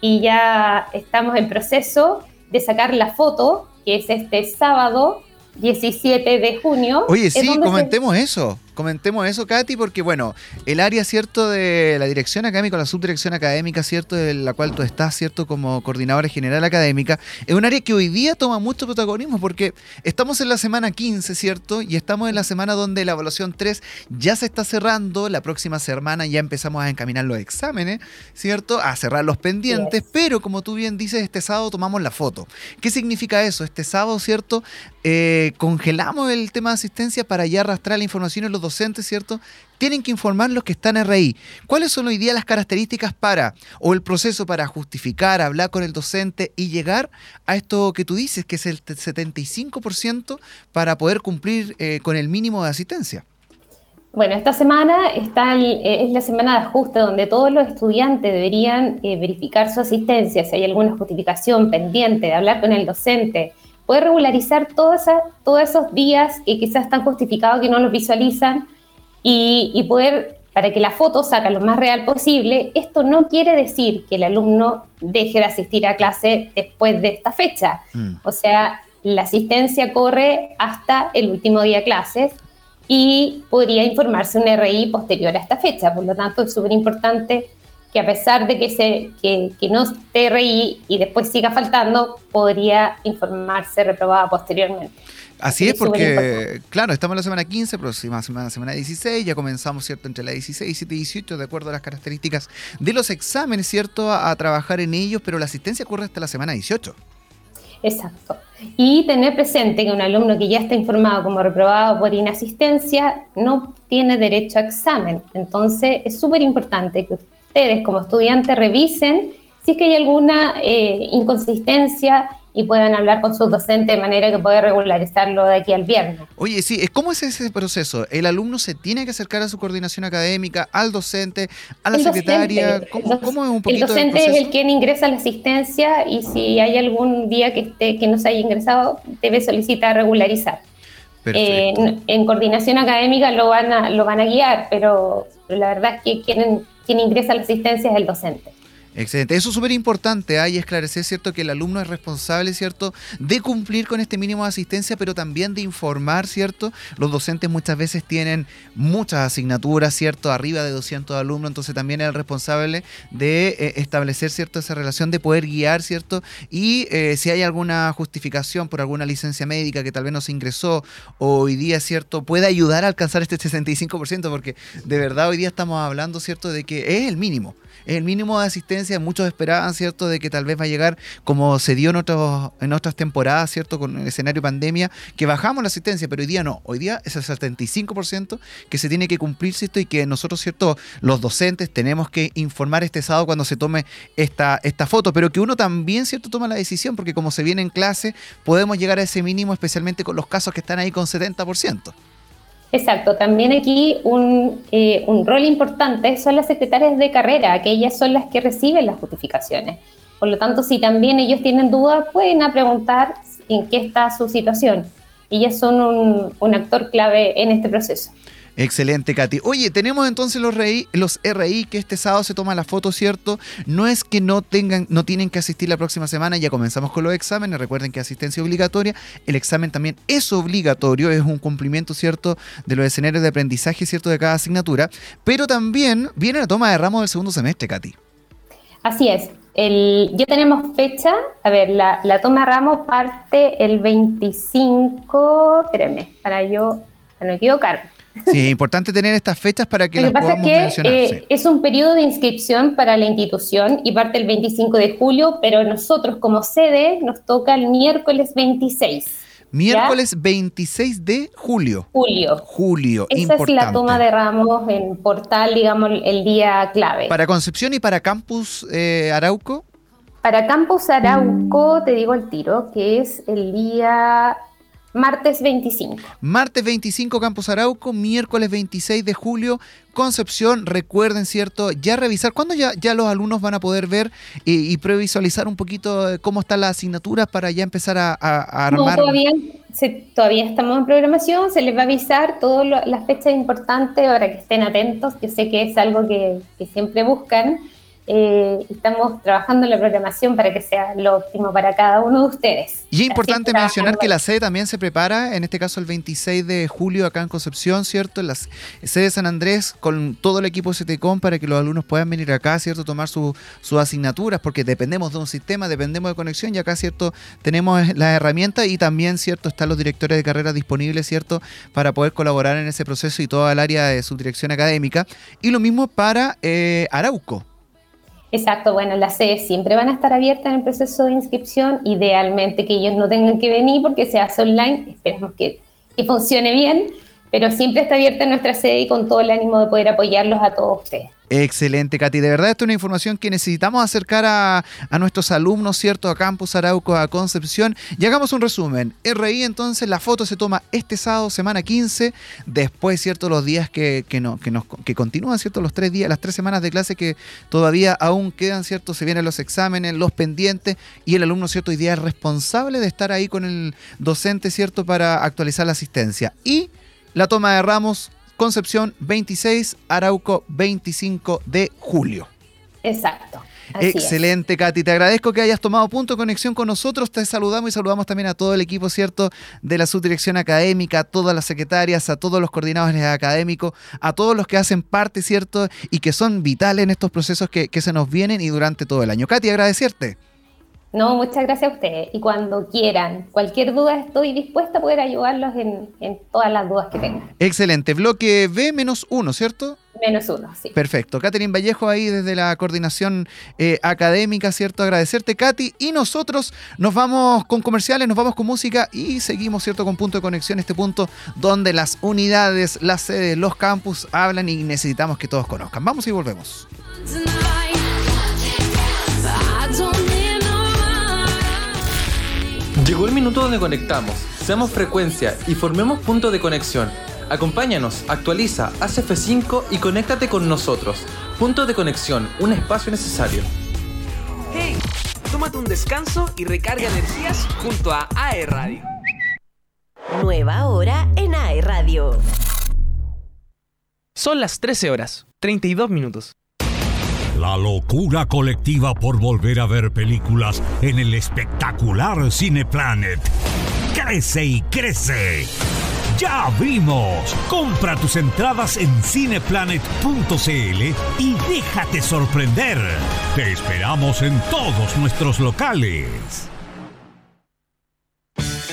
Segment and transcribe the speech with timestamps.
[0.00, 5.22] Y ya estamos en proceso de sacar la foto, que es este sábado
[5.56, 7.06] 17 de junio.
[7.08, 8.58] Oye, sí, comentemos eso.
[8.74, 10.34] Comentemos eso, Katy, porque bueno,
[10.66, 14.82] el área, ¿cierto?, de la dirección académica, la subdirección académica, ¿cierto?, de la cual tú
[14.82, 19.38] estás, ¿cierto?, como coordinadora general académica, es un área que hoy día toma mucho protagonismo
[19.38, 23.54] porque estamos en la semana 15, ¿cierto?, y estamos en la semana donde la evaluación
[23.56, 28.00] 3 ya se está cerrando, la próxima semana ya empezamos a encaminar los exámenes,
[28.34, 32.48] ¿cierto?, a cerrar los pendientes, pero como tú bien dices, este sábado tomamos la foto.
[32.80, 33.62] ¿Qué significa eso?
[33.62, 34.64] Este sábado, ¿cierto?,
[35.04, 39.40] eh, congelamos el tema de asistencia para ya arrastrar la información en los docentes, ¿cierto?
[39.78, 41.36] Tienen que informar los que están en RI.
[41.68, 45.92] ¿Cuáles son hoy día las características para, o el proceso para justificar, hablar con el
[45.92, 47.10] docente y llegar
[47.46, 50.38] a esto que tú dices, que es el 75%
[50.72, 53.24] para poder cumplir eh, con el mínimo de asistencia?
[54.14, 59.00] Bueno, esta semana está eh, es la semana de ajuste donde todos los estudiantes deberían
[59.02, 63.52] eh, verificar su asistencia, si hay alguna justificación pendiente de hablar con el docente,
[63.86, 68.68] poder regularizar todos esos días que quizás están justificados que no los visualizan
[69.22, 74.04] y, poder, para que la foto salga lo más real posible, esto no quiere decir
[74.06, 77.80] que el alumno deje de asistir a clase después de esta fecha.
[77.94, 78.16] Mm.
[78.22, 82.32] O sea, la asistencia corre hasta el último día de clases
[82.86, 85.94] y podría informarse un RI posterior a esta fecha.
[85.94, 87.48] Por lo tanto, es súper importante
[87.94, 92.16] que a pesar de que, se, que, que no esté RI y después siga faltando,
[92.32, 94.92] podría informarse reprobada posteriormente.
[95.38, 99.84] Así es, porque, claro, estamos en la semana 15, próxima semana, semana 16, ya comenzamos,
[99.84, 102.48] ¿cierto?, entre la 16 y 18, de acuerdo a las características
[102.80, 106.52] de los exámenes, ¿cierto?, a, trabajar en ellos, pero la asistencia ocurre hasta la semana
[106.52, 106.96] 18.
[107.84, 108.36] Exacto.
[108.76, 113.74] Y tener presente que un alumno que ya está informado como reprobado por inasistencia no
[113.88, 115.22] tiene derecho a examen.
[115.34, 117.18] Entonces, es súper importante que
[117.54, 119.32] ustedes como estudiantes revisen
[119.64, 124.30] si es que hay alguna eh, inconsistencia y puedan hablar con sus docentes de manera
[124.30, 126.20] que pueda regularizarlo de aquí al viernes.
[126.36, 128.06] Oye, sí, ¿cómo es ese proceso?
[128.10, 131.48] ¿El alumno se tiene que acercar a su coordinación académica, al docente,
[131.82, 132.82] a la secretaria?
[132.90, 136.60] ¿Cómo, es un poquito El docente es el quien ingresa a la asistencia y si
[136.60, 140.60] hay algún día que, esté, que no se haya ingresado, debe solicitar regularizar.
[141.26, 141.72] Eh,
[142.06, 146.22] en, coordinación académica lo van a, lo van a guiar, pero, la verdad es que
[146.22, 148.52] quien, quien ingresa a la asistencia es el docente.
[148.96, 150.60] Excelente, eso es súper importante, hay ¿ah?
[150.60, 154.96] esclarecer, ¿cierto?, que el alumno es responsable, ¿cierto?, de cumplir con este mínimo de asistencia,
[154.96, 156.72] pero también de informar, ¿cierto?
[156.96, 162.06] Los docentes muchas veces tienen muchas asignaturas, ¿cierto?, arriba de 200 alumnos, entonces también es
[162.06, 166.22] el responsable de eh, establecer, ¿cierto?, esa relación, de poder guiar, ¿cierto?
[166.48, 170.30] Y eh, si hay alguna justificación por alguna licencia médica que tal vez no se
[170.30, 170.84] ingresó,
[171.18, 174.54] hoy día, ¿cierto?, puede ayudar a alcanzar este 65%, porque
[174.84, 178.46] de verdad hoy día estamos hablando, ¿cierto?, de que es el mínimo el mínimo de
[178.46, 178.98] asistencia.
[179.00, 182.52] Muchos esperaban, ¿cierto?, de que tal vez va a llegar como se dio en, otros,
[182.60, 186.44] en otras temporadas, ¿cierto?, con el escenario pandemia, que bajamos la asistencia, pero hoy día
[186.44, 186.60] no.
[186.64, 189.80] Hoy día es el 75% que se tiene que cumplir, ¿cierto?
[189.80, 193.84] Y que nosotros, ¿cierto?, los docentes tenemos que informar este sábado cuando se tome
[194.16, 197.62] esta, esta foto, pero que uno también, ¿cierto?, toma la decisión, porque como se viene
[197.62, 201.06] en clase, podemos llegar a ese mínimo, especialmente con los casos que están ahí con
[201.06, 201.94] 70%.
[202.74, 207.96] Exacto, también aquí un, eh, un, rol importante son las secretarias de carrera, que ellas
[207.96, 209.78] son las que reciben las justificaciones.
[210.18, 213.14] Por lo tanto, si también ellos tienen dudas, pueden preguntar
[213.48, 214.86] en qué está su situación.
[215.30, 218.10] Ellas son un, un actor clave en este proceso.
[218.56, 219.40] Excelente, Katy.
[219.42, 223.40] Oye, tenemos entonces los, RI, los RI que este sábado se toma la foto, ¿cierto?
[223.66, 227.02] No es que no tengan, no tienen que asistir la próxima semana, ya comenzamos con
[227.02, 227.58] los exámenes.
[227.58, 228.94] Recuerden que asistencia obligatoria.
[229.26, 232.36] El examen también es obligatorio, es un cumplimiento, ¿cierto?
[232.64, 234.08] De los escenarios de aprendizaje, ¿cierto?
[234.08, 234.88] De cada asignatura.
[235.24, 237.94] Pero también viene la toma de ramos del segundo semestre, Katy.
[238.84, 239.30] Así es.
[239.54, 241.12] El, ya tenemos fecha.
[241.42, 245.62] A ver, la, la toma de ramos parte el 25.
[245.64, 246.82] Espérenme, para yo
[247.18, 247.93] para no equivocarme.
[248.30, 250.60] Sí, es importante tener estas fechas para que Lo que las pasa es podamos que
[250.60, 250.92] mencionar.
[250.92, 251.26] eh, sí.
[251.28, 255.64] es un periodo de inscripción para la institución y parte el 25 de julio, pero
[255.64, 259.04] nosotros como sede nos toca el miércoles 26
[259.50, 261.86] Miércoles 26 de julio.
[261.92, 262.36] julio.
[262.44, 263.52] Julio, Esa importante.
[263.52, 267.06] es la toma de ramos en portal, digamos, el día clave.
[267.08, 269.64] Para Concepción y para Campus eh, Arauco,
[270.22, 274.36] Para Campus Arauco, te digo el tiro, que es el día
[274.94, 275.96] martes 25.
[276.22, 279.60] martes 25 Campus Arauco, miércoles 26 de julio
[279.92, 280.66] Concepción.
[280.66, 281.70] Recuerden, ¿cierto?
[281.70, 284.10] Ya revisar, ¿cuándo ya, ya los alumnos van a poder ver
[284.44, 288.66] y, y previsualizar un poquito eh, cómo están las asignaturas para ya empezar a, a-
[288.66, 288.96] a No, armar?
[288.98, 289.30] todavía,
[289.72, 294.32] se- todavía estamos en programación, se les va a avisar todas las fechas importantes para
[294.32, 295.14] que estén atentos.
[295.22, 297.58] Yo sé que es algo que, que siempre buscan.
[298.06, 302.34] Eh, estamos trabajando en la programación para que sea lo óptimo para cada uno de
[302.34, 302.84] ustedes.
[302.90, 306.46] Y es importante mencionar que la sede también se prepara, en este caso el 26
[306.46, 308.20] de julio acá en Concepción, ¿cierto?
[308.20, 311.58] En la sede de San Andrés con todo el equipo de CETECOM para que los
[311.58, 312.84] alumnos puedan venir acá, ¿cierto?
[312.84, 317.14] Tomar su- sus asignaturas porque dependemos de un sistema, dependemos de conexión y acá, ¿cierto?
[317.42, 319.48] Tenemos las herramientas y también, ¿cierto?
[319.48, 321.40] Están los directores de carrera disponibles, ¿cierto?
[321.72, 325.06] Para poder colaborar en ese proceso y toda el área de subdirección académica.
[325.40, 327.44] Y lo mismo para eh, Arauco.
[328.34, 332.64] Exacto, bueno, las sedes siempre van a estar abiertas en el proceso de inscripción, idealmente
[332.64, 335.60] que ellos no tengan que venir porque se hace online, esperemos que,
[335.96, 336.88] que funcione bien,
[337.34, 340.54] pero siempre está abierta nuestra sede y con todo el ánimo de poder apoyarlos a
[340.54, 341.08] todos ustedes.
[341.28, 342.20] Excelente, Katy.
[342.20, 346.08] De verdad, esta es una información que necesitamos acercar a, a nuestros alumnos, ¿cierto?
[346.08, 347.74] A Campus Arauco, a Concepción.
[347.98, 348.94] Y hagamos un resumen.
[349.02, 352.14] RI, entonces, la foto se toma este sábado, semana 15.
[352.46, 353.28] Después, ¿cierto?
[353.28, 355.60] Los días que, que, no, que, nos, que continúan, ¿cierto?
[355.60, 357.16] Los tres días, las tres semanas de clase que
[357.48, 358.94] todavía aún quedan, ¿cierto?
[358.94, 360.76] Se vienen los exámenes, los pendientes.
[361.04, 361.72] Y el alumno, ¿cierto?
[361.72, 364.84] Hoy día es responsable de estar ahí con el docente, ¿cierto?
[364.84, 366.32] Para actualizar la asistencia.
[366.44, 366.70] Y
[367.14, 372.28] la toma de ramos Concepción 26, Arauco 25 de julio.
[372.82, 373.40] Exacto.
[373.72, 373.94] así es.
[373.94, 374.82] Excelente, Katy.
[374.82, 377.10] Te agradezco que hayas tomado punto de conexión con nosotros.
[377.10, 379.30] Te saludamos y saludamos también a todo el equipo, ¿cierto?
[379.62, 384.36] De la subdirección académica, a todas las secretarias, a todos los coordinadores académicos, a todos
[384.36, 385.68] los que hacen parte, ¿cierto?
[385.90, 389.02] Y que son vitales en estos procesos que, que se nos vienen y durante todo
[389.02, 389.26] el año.
[389.28, 390.18] Katy, agradecerte.
[390.94, 392.08] No, muchas gracias a ustedes.
[392.12, 396.86] Y cuando quieran, cualquier duda, estoy dispuesta a poder ayudarlos en, en todas las dudas
[396.92, 397.34] que tengan.
[397.40, 397.94] Excelente.
[397.94, 399.76] Bloque B-1, ¿cierto?
[400.00, 400.70] Menos uno, sí.
[400.70, 401.20] Perfecto.
[401.20, 403.28] Catherine Vallejo ahí desde la coordinación
[403.58, 404.84] eh, académica, ¿cierto?
[404.84, 405.74] Agradecerte, Katy.
[405.80, 409.84] Y nosotros nos vamos con comerciales, nos vamos con música y seguimos, ¿cierto?
[409.84, 414.62] Con punto de conexión, este punto donde las unidades, las sedes, los campus hablan y
[414.62, 415.84] necesitamos que todos conozcan.
[415.84, 416.68] Vamos y volvemos.
[422.94, 426.92] Llegó el minuto donde conectamos, seamos frecuencia y formemos punto de conexión.
[427.28, 431.04] Acompáñanos, actualiza, haz F5 y conéctate con nosotros.
[431.36, 433.42] Punto de conexión, un espacio necesario.
[434.52, 434.76] Hey,
[435.32, 438.82] tómate un descanso y recarga energías junto a AE Radio.
[440.22, 442.16] Nueva hora en AE Radio.
[444.14, 446.36] Son las 13 horas, 32 minutos.
[447.38, 453.20] La locura colectiva por volver a ver películas en el espectacular Cineplanet.
[453.92, 455.46] Crece y crece.
[456.16, 457.34] ¡Ya vimos!
[457.50, 460.82] Compra tus entradas en cineplanet.cl
[461.18, 462.78] y déjate sorprender.
[463.34, 466.53] Te esperamos en todos nuestros locales.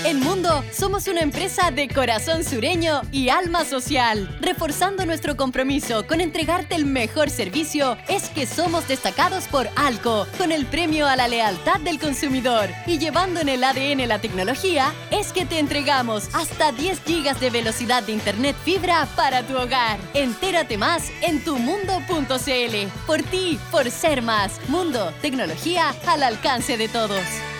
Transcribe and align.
En 0.04 0.20
Mundo 0.20 0.64
somos 0.74 1.08
una 1.08 1.22
empresa 1.22 1.70
de 1.70 1.88
corazón 1.88 2.44
sureño 2.44 3.02
y 3.12 3.30
alma 3.30 3.64
social. 3.64 4.36
Reforzando 4.42 5.06
nuestro 5.06 5.38
compromiso 5.38 6.08
con 6.08 6.22
entregarte 6.22 6.74
el 6.74 6.86
mejor 6.86 7.30
servicio, 7.30 7.98
es 8.08 8.30
que 8.30 8.48
somos 8.48 8.88
destacados 8.88 9.48
por 9.48 9.70
Alco, 9.76 10.26
con 10.40 10.52
el 10.52 10.66
premio 10.66 11.06
a 11.06 11.16
la 11.16 11.28
lealtad 11.28 11.80
del 11.82 12.00
consumidor. 12.00 12.70
Y 12.88 12.98
llevando 12.98 13.42
en 13.42 13.50
el 13.50 13.64
ADN 13.64 14.08
la 14.08 14.18
tecnología, 14.18 14.92
es 15.12 15.32
que 15.32 15.46
te 15.46 15.60
entregamos 15.60 16.30
hasta 16.34 16.72
10 16.72 17.02
gigas 17.06 17.40
de 17.40 17.52
velocidad 17.52 18.02
de 18.02 18.14
internet 18.14 18.56
fibra 18.66 19.08
para 19.16 19.44
tu 19.44 19.56
hogar. 19.56 20.00
Entérate 20.16 20.80
más 20.80 21.12
en 21.22 21.44
tumundo.cl. 21.44 22.88
Por 23.06 23.22
ti, 23.22 23.60
por 23.70 23.92
ser 23.92 24.24
más. 24.24 24.60
Mundo, 24.68 25.14
tecnología 25.22 25.94
al 26.08 26.24
alcance 26.24 26.76
de 26.76 26.88
todos. 26.88 27.51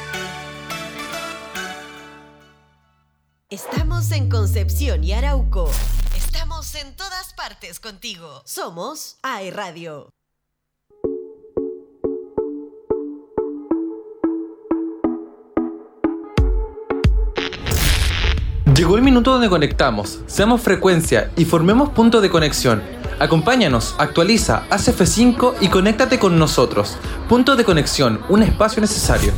Estamos 3.51 4.13
en 4.13 4.29
Concepción 4.29 5.03
y 5.03 5.11
Arauco. 5.11 5.69
Estamos 6.15 6.73
en 6.75 6.95
todas 6.95 7.33
partes 7.33 7.81
contigo. 7.81 8.41
Somos 8.45 9.17
AE 9.23 9.51
Radio. 9.51 10.13
Llegó 18.73 18.95
el 18.95 19.01
minuto 19.01 19.33
donde 19.33 19.49
conectamos, 19.49 20.21
seamos 20.27 20.61
frecuencia 20.61 21.33
y 21.35 21.43
formemos 21.43 21.89
punto 21.89 22.21
de 22.21 22.29
conexión. 22.29 22.81
Acompáñanos, 23.19 23.95
actualiza, 23.97 24.63
haz 24.69 24.87
F5 24.87 25.55
y 25.59 25.67
conéctate 25.67 26.19
con 26.19 26.39
nosotros. 26.39 26.97
Punto 27.27 27.57
de 27.57 27.65
conexión, 27.65 28.21
un 28.29 28.43
espacio 28.43 28.79
necesario. 28.79 29.33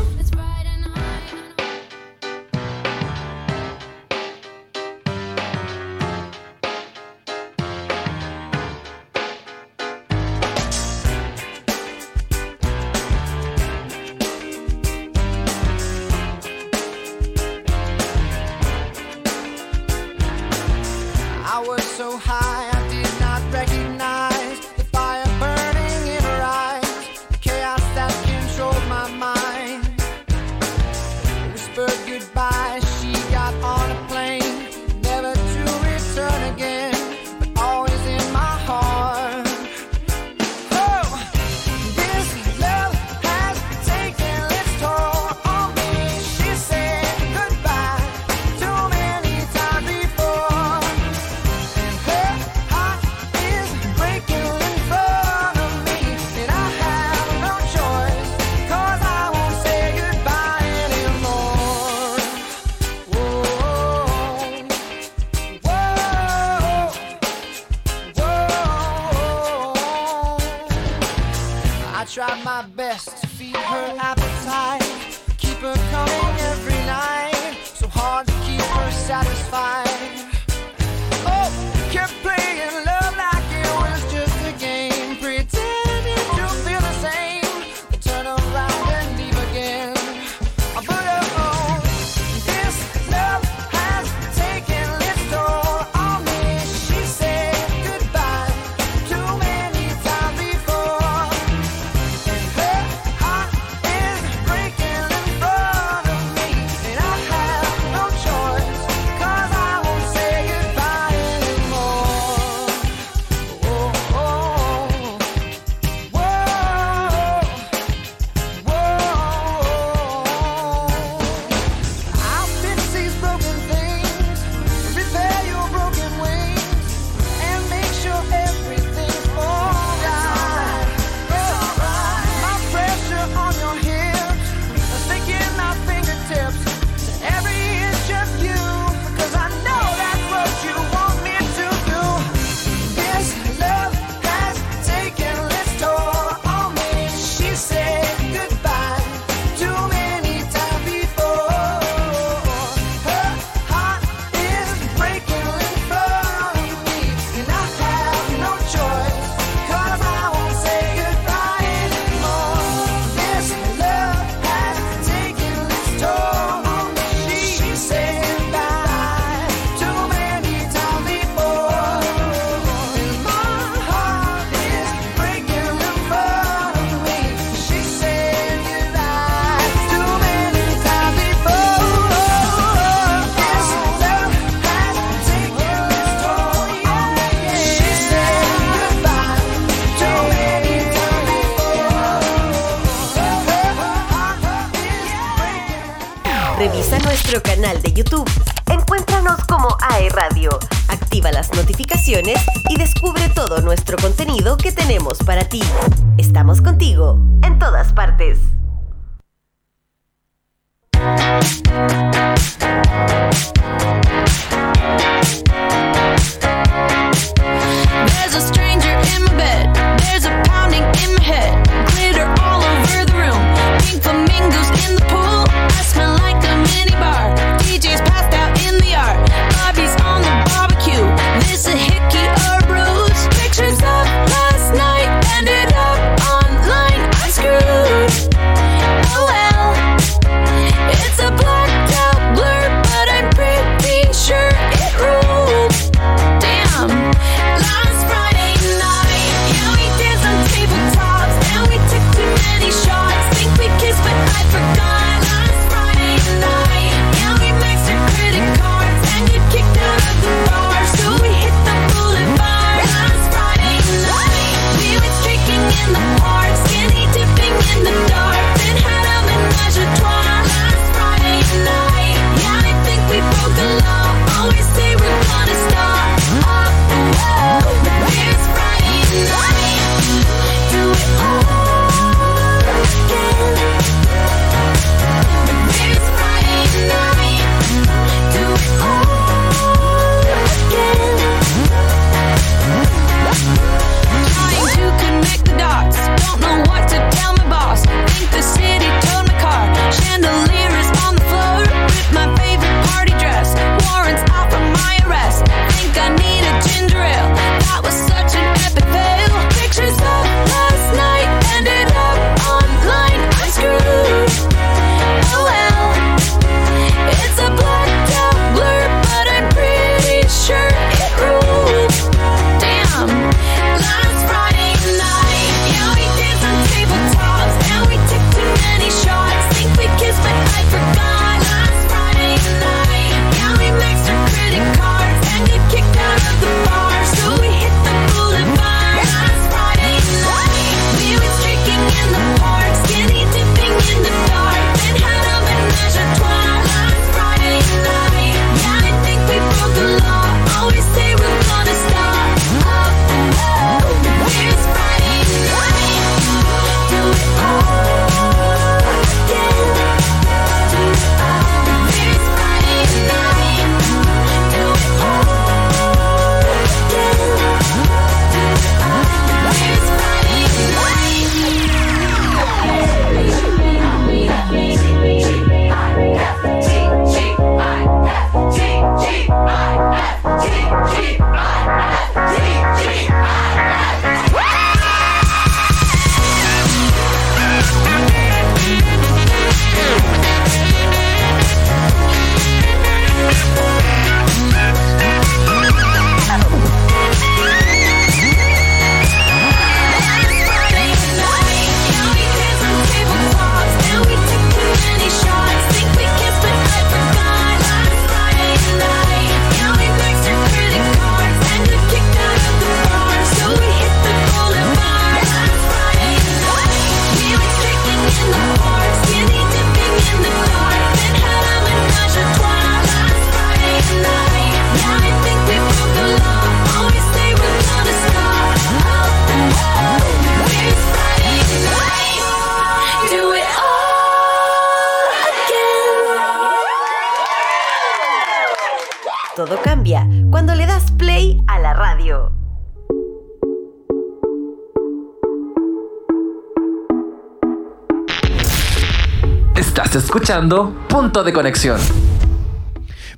Estás 449.76 449.96
escuchando 449.96 450.86
Punto 450.88 451.24
de 451.24 451.34
Conexión. 451.34 451.80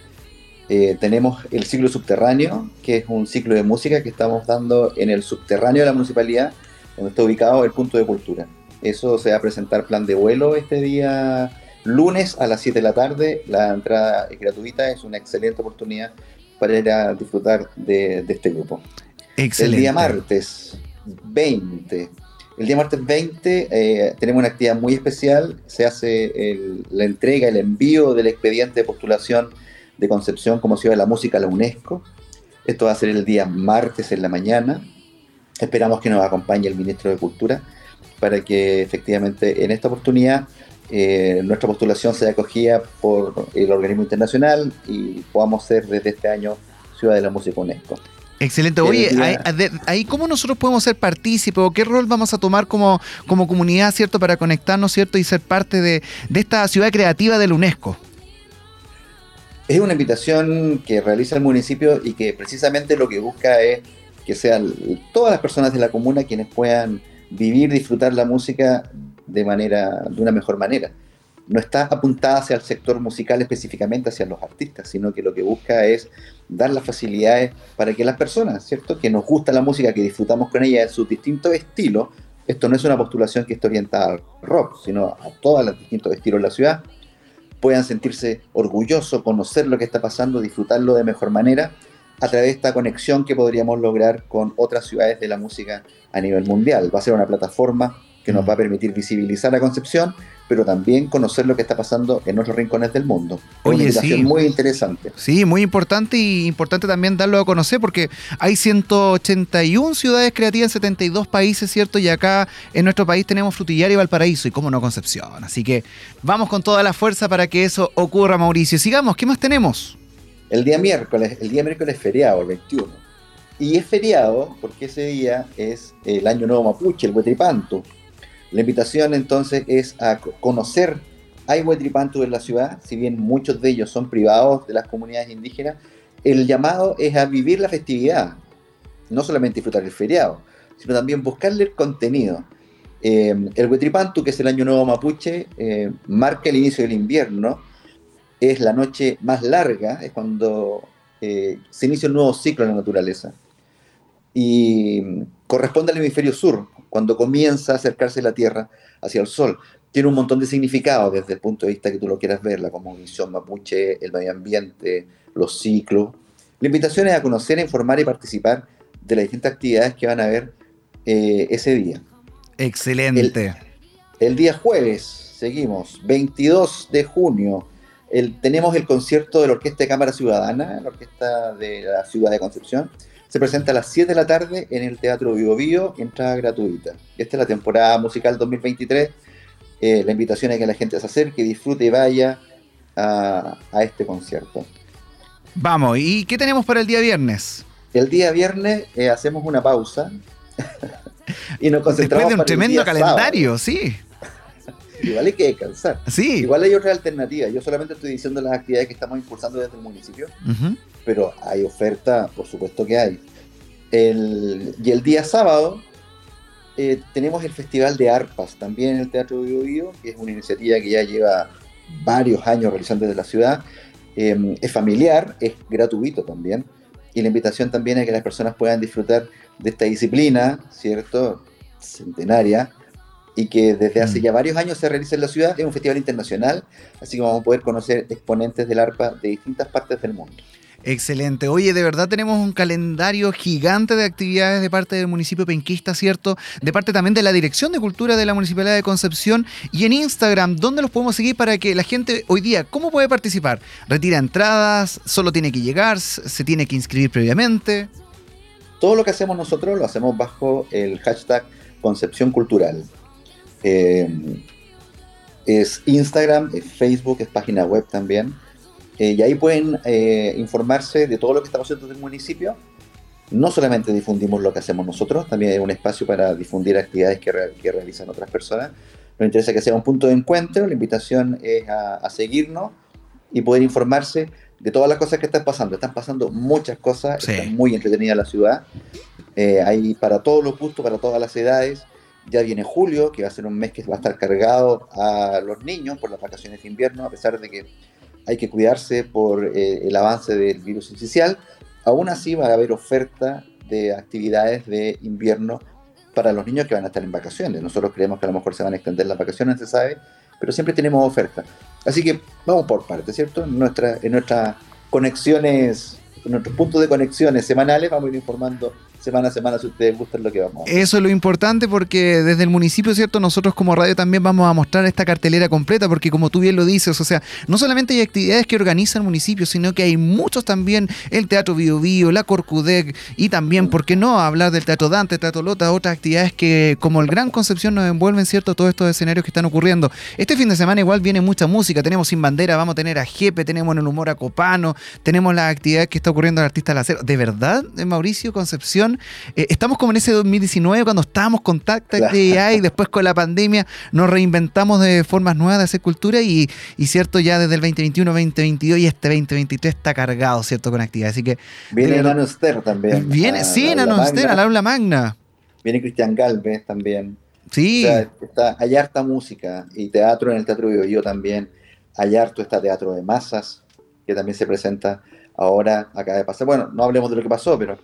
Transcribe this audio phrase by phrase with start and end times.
[0.68, 5.10] eh, tenemos el ciclo subterráneo, que es un ciclo de música que estamos dando en
[5.10, 6.52] el subterráneo de la municipalidad,
[6.96, 8.46] donde está ubicado el punto de cultura.
[8.82, 11.50] Eso se va a presentar plan de vuelo este día
[11.84, 13.42] lunes a las 7 de la tarde.
[13.48, 16.12] La entrada es gratuita, es una excelente oportunidad
[16.60, 18.80] para ir a disfrutar de, de este grupo.
[19.36, 19.76] Excelente.
[19.76, 22.10] El día martes 20.
[22.58, 25.56] El día martes 20 eh, tenemos una actividad muy especial.
[25.68, 29.50] Se hace la entrega, el envío del expediente de postulación
[29.96, 32.02] de Concepción como Ciudad de la Música a la UNESCO.
[32.66, 34.84] Esto va a ser el día martes en la mañana.
[35.60, 37.62] Esperamos que nos acompañe el ministro de Cultura
[38.18, 40.48] para que efectivamente en esta oportunidad
[40.90, 46.56] eh, nuestra postulación sea acogida por el organismo internacional y podamos ser desde este año
[46.98, 47.96] Ciudad de la Música UNESCO.
[48.40, 48.80] Excelente.
[48.80, 49.10] El Oye,
[49.86, 53.48] ahí, de- cómo nosotros podemos ser partícipes o qué rol vamos a tomar como, como
[53.48, 54.20] comunidad, ¿cierto?
[54.20, 55.18] Para conectarnos, ¿cierto?
[55.18, 57.96] Y ser parte de, de esta ciudad creativa del UNESCO.
[59.66, 63.80] Es una invitación que realiza el municipio y que precisamente lo que busca es
[64.24, 64.72] que sean
[65.12, 68.90] todas las personas de la comuna quienes puedan vivir, disfrutar la música
[69.26, 70.90] de manera, de una mejor manera.
[71.48, 75.42] No está apuntada hacia el sector musical específicamente, hacia los artistas, sino que lo que
[75.42, 76.08] busca es
[76.48, 78.98] dar las facilidades para que las personas, ¿cierto?
[78.98, 82.08] Que nos gusta la música, que disfrutamos con ella en sus distintos estilos.
[82.46, 86.12] Esto no es una postulación que esté orientada al rock, sino a todos los distintos
[86.14, 86.82] estilos de la ciudad
[87.60, 91.72] puedan sentirse orgullosos, conocer lo que está pasando, disfrutarlo de mejor manera
[92.20, 96.20] a través de esta conexión que podríamos lograr con otras ciudades de la música a
[96.20, 96.90] nivel mundial.
[96.94, 100.14] Va a ser una plataforma que nos va a permitir visibilizar a Concepción,
[100.48, 103.36] pero también conocer lo que está pasando en otros rincones del mundo.
[103.36, 104.22] Es Oye, una sí.
[104.22, 105.12] muy interesante.
[105.14, 108.08] Sí, muy importante y importante también darlo a conocer porque
[108.38, 111.98] hay 181 ciudades creativas en 72 países, ¿cierto?
[111.98, 115.44] Y acá en nuestro país tenemos Frutillar y Valparaíso y cómo no Concepción.
[115.44, 115.84] Así que
[116.22, 118.78] vamos con toda la fuerza para que eso ocurra, Mauricio.
[118.78, 119.98] Sigamos, ¿qué más tenemos?
[120.48, 122.86] El día miércoles, el día miércoles feriado, el 21,
[123.58, 127.82] Y es feriado porque ese día es el Año Nuevo Mapuche, el Huetripantu.
[128.50, 130.96] La invitación entonces es a co- conocer.
[131.46, 135.30] Hay Huetripantu en la ciudad, si bien muchos de ellos son privados de las comunidades
[135.30, 135.76] indígenas,
[136.24, 138.34] el llamado es a vivir la festividad,
[139.08, 140.42] no solamente disfrutar el feriado,
[140.76, 142.44] sino también buscarle el contenido.
[143.00, 147.60] Eh, el Huetripantu, que es el Año Nuevo Mapuche, eh, marca el inicio del invierno,
[148.40, 150.82] es la noche más larga, es cuando
[151.20, 153.32] eh, se inicia un nuevo ciclo en la naturaleza.
[154.34, 158.68] Y mm, corresponde al hemisferio sur, cuando comienza a acercarse la Tierra
[159.00, 159.58] hacia el Sol.
[159.92, 162.60] Tiene un montón de significados desde el punto de vista que tú lo quieras ver,
[162.60, 166.10] la cosmovisión mapuche, el medio ambiente, los ciclos.
[166.60, 168.66] La invitación es a conocer, informar y participar
[169.00, 170.52] de las distintas actividades que van a haber
[171.06, 172.02] eh, ese día.
[172.58, 173.54] Excelente.
[174.20, 175.02] El día jueves,
[175.38, 177.68] seguimos, 22 de junio,
[178.10, 182.30] el- tenemos el concierto de la Orquesta de Cámara Ciudadana, la Orquesta de la Ciudad
[182.30, 182.90] de Concepción.
[183.28, 186.92] Se presenta a las 7 de la tarde en el Teatro Bio Bio, entrada gratuita.
[187.18, 189.10] Esta es la temporada musical 2023.
[189.80, 192.38] Eh, la invitación es que la gente se acerque, disfrute y vaya
[192.96, 194.64] a, a este concierto.
[195.54, 197.64] Vamos, ¿y qué tenemos para el día viernes?
[197.92, 200.10] El día viernes eh, hacemos una pausa
[201.60, 202.98] y nos concentramos Después de un tremendo sábado.
[202.98, 203.96] calendario, sí.
[205.10, 206.00] Igual hay que descansar.
[206.06, 206.38] Sí.
[206.40, 207.48] Igual hay otra alternativa.
[207.48, 210.76] Yo solamente estoy diciendo las actividades que estamos impulsando desde el municipio, Ujú.
[211.04, 213.20] pero hay oferta, por supuesto que hay.
[213.90, 215.82] El- y el día sábado
[216.76, 220.30] eh, tenemos el Festival de Arpas, también en el Teatro Bio Bio, que es una
[220.30, 221.50] iniciativa que ya lleva
[222.04, 223.64] varios años realizando desde la ciudad.
[224.14, 226.64] Eh, es familiar, es gratuito también.
[227.14, 229.26] Y la invitación también es que las personas puedan disfrutar
[229.58, 231.42] de esta disciplina, ¿cierto?
[231.80, 232.70] Centenaria,
[233.38, 234.22] y que desde hace Mm.
[234.22, 235.54] ya varios años se realiza en la ciudad.
[235.58, 236.64] Es un festival internacional,
[237.00, 240.34] así que vamos a poder conocer exponentes del arpa de distintas partes del mundo.
[240.82, 241.46] Excelente.
[241.46, 246.36] Oye, de verdad tenemos un calendario gigante de actividades de parte del municipio penquista, ¿cierto?
[246.62, 249.46] De parte también de la Dirección de Cultura de la Municipalidad de Concepción.
[249.70, 253.08] Y en Instagram, ¿dónde los podemos seguir para que la gente hoy día, ¿cómo puede
[253.08, 253.60] participar?
[253.88, 255.00] ¿Retira entradas?
[255.04, 256.00] ¿Solo tiene que llegar?
[256.00, 257.88] ¿Se tiene que inscribir previamente?
[258.80, 261.44] Todo lo que hacemos nosotros lo hacemos bajo el hashtag
[261.80, 262.84] Concepción Cultural.
[263.62, 264.08] Eh,
[265.46, 268.34] es Instagram, es Facebook, es página web también.
[268.98, 272.56] Eh, y ahí pueden eh, informarse de todo lo que estamos haciendo desde el municipio.
[273.30, 277.30] No solamente difundimos lo que hacemos nosotros, también hay un espacio para difundir actividades que,
[277.30, 278.70] re- que realizan otras personas.
[279.18, 280.66] Nos interesa que sea un punto de encuentro.
[280.66, 282.72] La invitación es a, a seguirnos
[283.32, 285.74] y poder informarse de todas las cosas que están pasando.
[285.74, 287.32] Están pasando muchas cosas, Sí.
[287.32, 288.62] está muy entretenida la ciudad.
[289.36, 291.82] Eh, hay para todos los gustos, para todas las edades.
[292.30, 295.40] Ya viene julio, que va a ser un mes que va a estar cargado a
[295.40, 297.66] los niños por las vacaciones de invierno, a pesar de que
[298.26, 301.38] hay que cuidarse por eh, el avance del virus incisional.
[301.84, 305.60] Aún así va a haber oferta de actividades de invierno
[306.14, 307.62] para los niños que van a estar en vacaciones.
[307.62, 309.96] Nosotros creemos que a lo mejor se van a extender las vacaciones, se sabe,
[310.40, 311.44] pero siempre tenemos oferta.
[311.86, 313.44] Así que vamos por partes, ¿cierto?
[313.44, 314.56] En, en nuestras
[314.90, 319.66] conexiones, en nuestros puntos de conexiones semanales, vamos a ir informando semana a semana si
[319.66, 320.78] ustedes gustan lo que vamos a hacer.
[320.78, 323.20] Eso es lo importante porque desde el municipio, ¿cierto?
[323.20, 326.64] Nosotros como radio también vamos a mostrar esta cartelera completa porque como tú bien lo
[326.64, 330.44] dices, o sea, no solamente hay actividades que organiza el municipio, sino que hay muchos
[330.44, 334.88] también, el Teatro Bio Bio, la Corcudec y también, ¿por qué no?, hablar del Teatro
[334.88, 338.90] Dante, Teatro Lota, otras actividades que como el Gran Concepción nos envuelven, ¿cierto?, todos estos
[338.90, 339.90] escenarios que están ocurriendo.
[340.16, 343.04] Este fin de semana igual viene mucha música, tenemos Sin Bandera, vamos a tener a
[343.04, 346.74] Jepe, tenemos en el humor a Copano, tenemos las actividades que está ocurriendo el artista
[346.74, 347.02] Lacero.
[347.02, 348.87] ¿De verdad, Mauricio Concepción?
[349.36, 353.66] Eh, estamos como en ese 2019 cuando estábamos con actividad y después con la pandemia
[353.92, 358.10] nos reinventamos de formas nuevas de hacer cultura y, y cierto, ya desde el 2021,
[358.12, 360.70] 2022 y este 2023 está cargado, ¿cierto?
[360.70, 361.14] Con actividades.
[361.14, 361.38] Así que
[361.72, 363.08] Viene de verdad- Nano Ster también.
[363.08, 364.32] viene, a sí, la Nano aula Ster, magna.
[364.32, 365.16] al aula magna.
[365.64, 367.16] Viene Cristian Galvez también.
[367.50, 367.84] Sí.
[367.84, 371.50] O sea, está, hay harta música y teatro en el Teatro Bio Bio también.
[371.96, 373.62] Hay harto está teatro de masas,
[374.06, 375.02] que también se presenta
[375.36, 376.46] ahora, acaba de pasar.
[376.46, 377.78] Bueno, no hablemos de lo que pasó, pero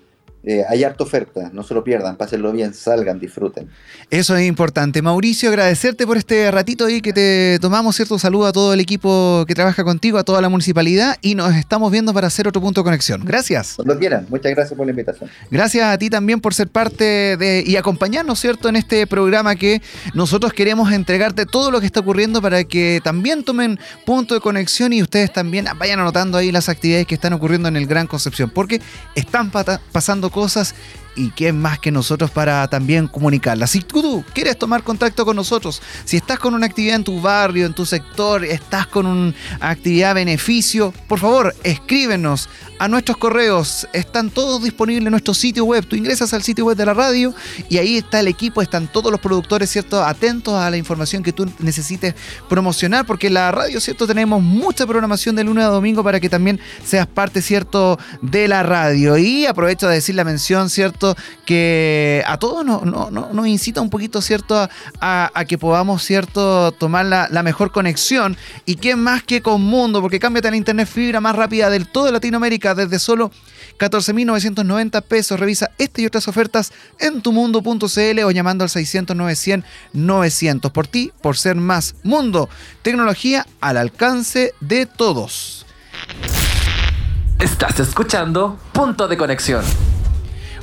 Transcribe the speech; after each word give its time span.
eh, 0.47 0.63
hay 0.69 0.85
harta 0.85 1.05
oferta. 1.05 1.51
No 1.53 1.63
se 1.63 1.75
lo 1.75 1.83
pierdan, 1.83 2.17
pásenlo 2.17 2.53
bien, 2.53 2.75
salgan, 2.75 3.19
disfruten. 3.19 3.69
Eso 4.11 4.37
es 4.37 4.47
importante. 4.47 5.01
Mauricio, 5.01 5.49
agradecerte 5.49 6.07
por 6.07 6.17
este 6.17 6.51
ratito 6.51 6.87
ahí 6.87 7.01
que 7.01 7.13
te 7.13 7.59
tomamos, 7.61 7.97
¿cierto? 7.97 8.19
Saludo 8.19 8.47
a 8.47 8.53
todo 8.53 8.75
el 8.75 8.81
equipo 8.81 9.45
que 9.47 9.55
trabaja 9.55 9.85
contigo, 9.85 10.19
a 10.19 10.25
toda 10.25 10.43
la 10.43 10.49
municipalidad 10.49 11.17
y 11.23 11.35
nos 11.35 11.55
estamos 11.55 11.91
viendo 11.91 12.13
para 12.13 12.27
hacer 12.27 12.47
otro 12.47 12.61
punto 12.61 12.83
de 12.83 12.85
conexión. 12.85 13.25
Gracias. 13.25 13.75
Cuando 13.77 13.99
quieran, 13.99 14.27
muchas 14.29 14.53
gracias 14.55 14.77
por 14.77 14.87
la 14.87 14.91
invitación. 14.91 15.31
Gracias 15.51 15.87
a 15.87 15.97
ti 15.97 16.11
también 16.11 16.41
por 16.41 16.53
ser 16.53 16.69
parte 16.69 17.37
de 17.37 17.65
y 17.67 17.77
acompañarnos, 17.77 18.39
¿cierto?, 18.39 18.69
en 18.69 18.77
este 18.77 19.07
programa 19.07 19.57
que 19.57 19.81
nosotros 20.13 20.53
queremos 20.53 20.93
entregarte 20.93 21.47
todo 21.47 21.71
lo 21.71 21.81
que 21.81 21.87
está 21.87 22.01
ocurriendo 22.01 22.43
para 22.43 22.65
que 22.65 23.01
también 23.03 23.45
tomen 23.45 23.79
punto 24.05 24.35
de 24.35 24.41
conexión 24.41 24.93
y 24.93 25.03
ustedes 25.03 25.33
también 25.33 25.67
vayan 25.79 26.01
anotando 26.01 26.37
ahí 26.37 26.53
las 26.53 26.69
actividades 26.69 27.07
que 27.07 27.15
están 27.15 27.33
ocurriendo 27.33 27.69
en 27.69 27.77
el 27.77 27.87
Gran 27.87 28.07
Concepción, 28.07 28.51
porque 28.51 28.81
están 29.15 29.51
pasando 29.51 30.31
cosas 30.35 30.75
y 31.17 31.31
quién 31.31 31.61
más 31.61 31.79
que 31.79 31.91
nosotros 31.91 32.31
para 32.31 32.67
también 32.69 33.09
comunicarla. 33.09 33.67
Si 33.67 33.81
tú 33.81 34.25
quieres 34.35 34.59
tomar 34.59 34.83
contacto 34.83 35.25
con 35.25 35.37
nosotros, 35.37 35.81
si 36.05 36.17
estás 36.17 36.39
con 36.39 36.55
una 36.55 36.67
actividad 36.67 36.97
en 36.97 37.05
tu 37.05 37.21
barrio, 37.21 37.67
en 37.67 37.75
tu 37.75 37.87
sector, 37.87 38.45
estás 38.45 38.87
con 38.87 39.07
una 39.07 39.35
actividad 39.61 40.15
beneficio, 40.15 40.93
por 41.09 41.19
favor, 41.19 41.55
escríbenos 41.63 42.49
a 42.79 42.89
nuestros 42.89 43.17
correos. 43.17 43.87
Están 43.93 44.31
todos 44.31 44.63
disponibles 44.63 45.07
en 45.07 45.11
nuestro 45.11 45.35
sitio 45.35 45.65
web. 45.65 45.87
Tú 45.87 45.97
ingresas 45.97 46.33
al 46.35 46.43
sitio 46.43 46.65
web 46.65 46.77
de 46.77 46.87
la 46.87 46.95
radio 46.95 47.35
y 47.69 47.79
ahí 47.79 47.97
está 47.97 48.21
el 48.21 48.29
equipo, 48.29 48.63
están 48.63 48.89
todos 48.89 49.11
los 49.11 49.21
productores, 49.21 49.71
¿cierto? 49.71 50.03
Atentos 50.03 50.55
a 50.55 50.71
la 50.71 50.77
información 50.77 51.23
que 51.23 51.33
tú 51.33 51.51
necesites 51.61 52.15
promocionar, 52.49 53.07
porque 53.07 53.31
la 53.31 53.51
radio, 53.53 53.81
¿cierto? 53.81 54.07
Tenemos 54.07 54.43
mucha 54.43 54.87
programación 54.87 55.37
de 55.37 55.45
lunes 55.45 55.65
a 55.65 55.69
domingo 55.69 56.03
para 56.03 56.21
que 56.21 56.29
también 56.29 56.61
seas 56.85 57.07
parte, 57.07 57.43
¿cierto? 57.43 57.99
De 58.23 58.49
la 58.49 58.63
radio. 58.63 59.17
Y 59.17 59.47
aprovecho 59.47 59.89
de 59.89 59.95
decir 59.95 60.15
la 60.15 60.25
mención, 60.25 60.71
¿cierto? 60.71 61.04
Que 61.45 62.23
a 62.27 62.39
todos 62.39 62.65
nos, 62.65 62.83
no- 62.85 63.11
no- 63.11 63.47
incita 63.47 63.81
un 63.81 63.91
poquito, 63.91 64.23
¿cierto? 64.23 64.57
A, 65.01 65.31
a- 65.35 65.45
que 65.45 65.59
podamos, 65.59 66.03
¿cierto? 66.03 66.73
Tomar 66.73 67.05
la, 67.07 67.29
la 67.31 67.43
mejor 67.43 67.71
conexión. 67.73 68.37
Y 68.65 68.77
quién 68.77 68.99
más 69.01 69.23
que 69.23 69.43
con 69.43 69.61
Mundo, 69.63 70.01
porque 70.01 70.19
cámbiate 70.19 70.51
la 70.51 70.57
internet 70.57 70.89
fibra 70.89 71.21
más 71.21 71.37
rápida 71.37 71.69
del 71.71 71.87
todo 71.89 72.11
Latinoamérica 72.11 72.75
desde 72.75 72.99
solo 72.99 73.31
14.990 73.79 75.03
pesos. 75.03 75.39
Revisa 75.39 75.71
esta 75.79 76.01
y 76.01 76.07
otras 76.07 76.29
ofertas 76.29 76.73
en 76.99 77.21
tumundo.cl 77.21 78.19
o 78.25 78.31
llamando 78.31 78.65
al 78.65 78.71
600 78.71 79.17
900 79.17 79.69
900. 79.93 80.71
Por 80.73 80.87
ti, 80.87 81.13
por 81.21 81.37
ser 81.37 81.57
más 81.57 81.95
mundo. 82.03 82.49
Tecnología 82.83 83.47
al 83.61 83.77
alcance 83.77 84.55
de 84.61 84.87
todos. 84.87 85.67
Estás 87.41 87.79
escuchando 87.81 88.59
Punto 88.73 89.09
de 89.09 89.17
Conexión. 89.17 89.65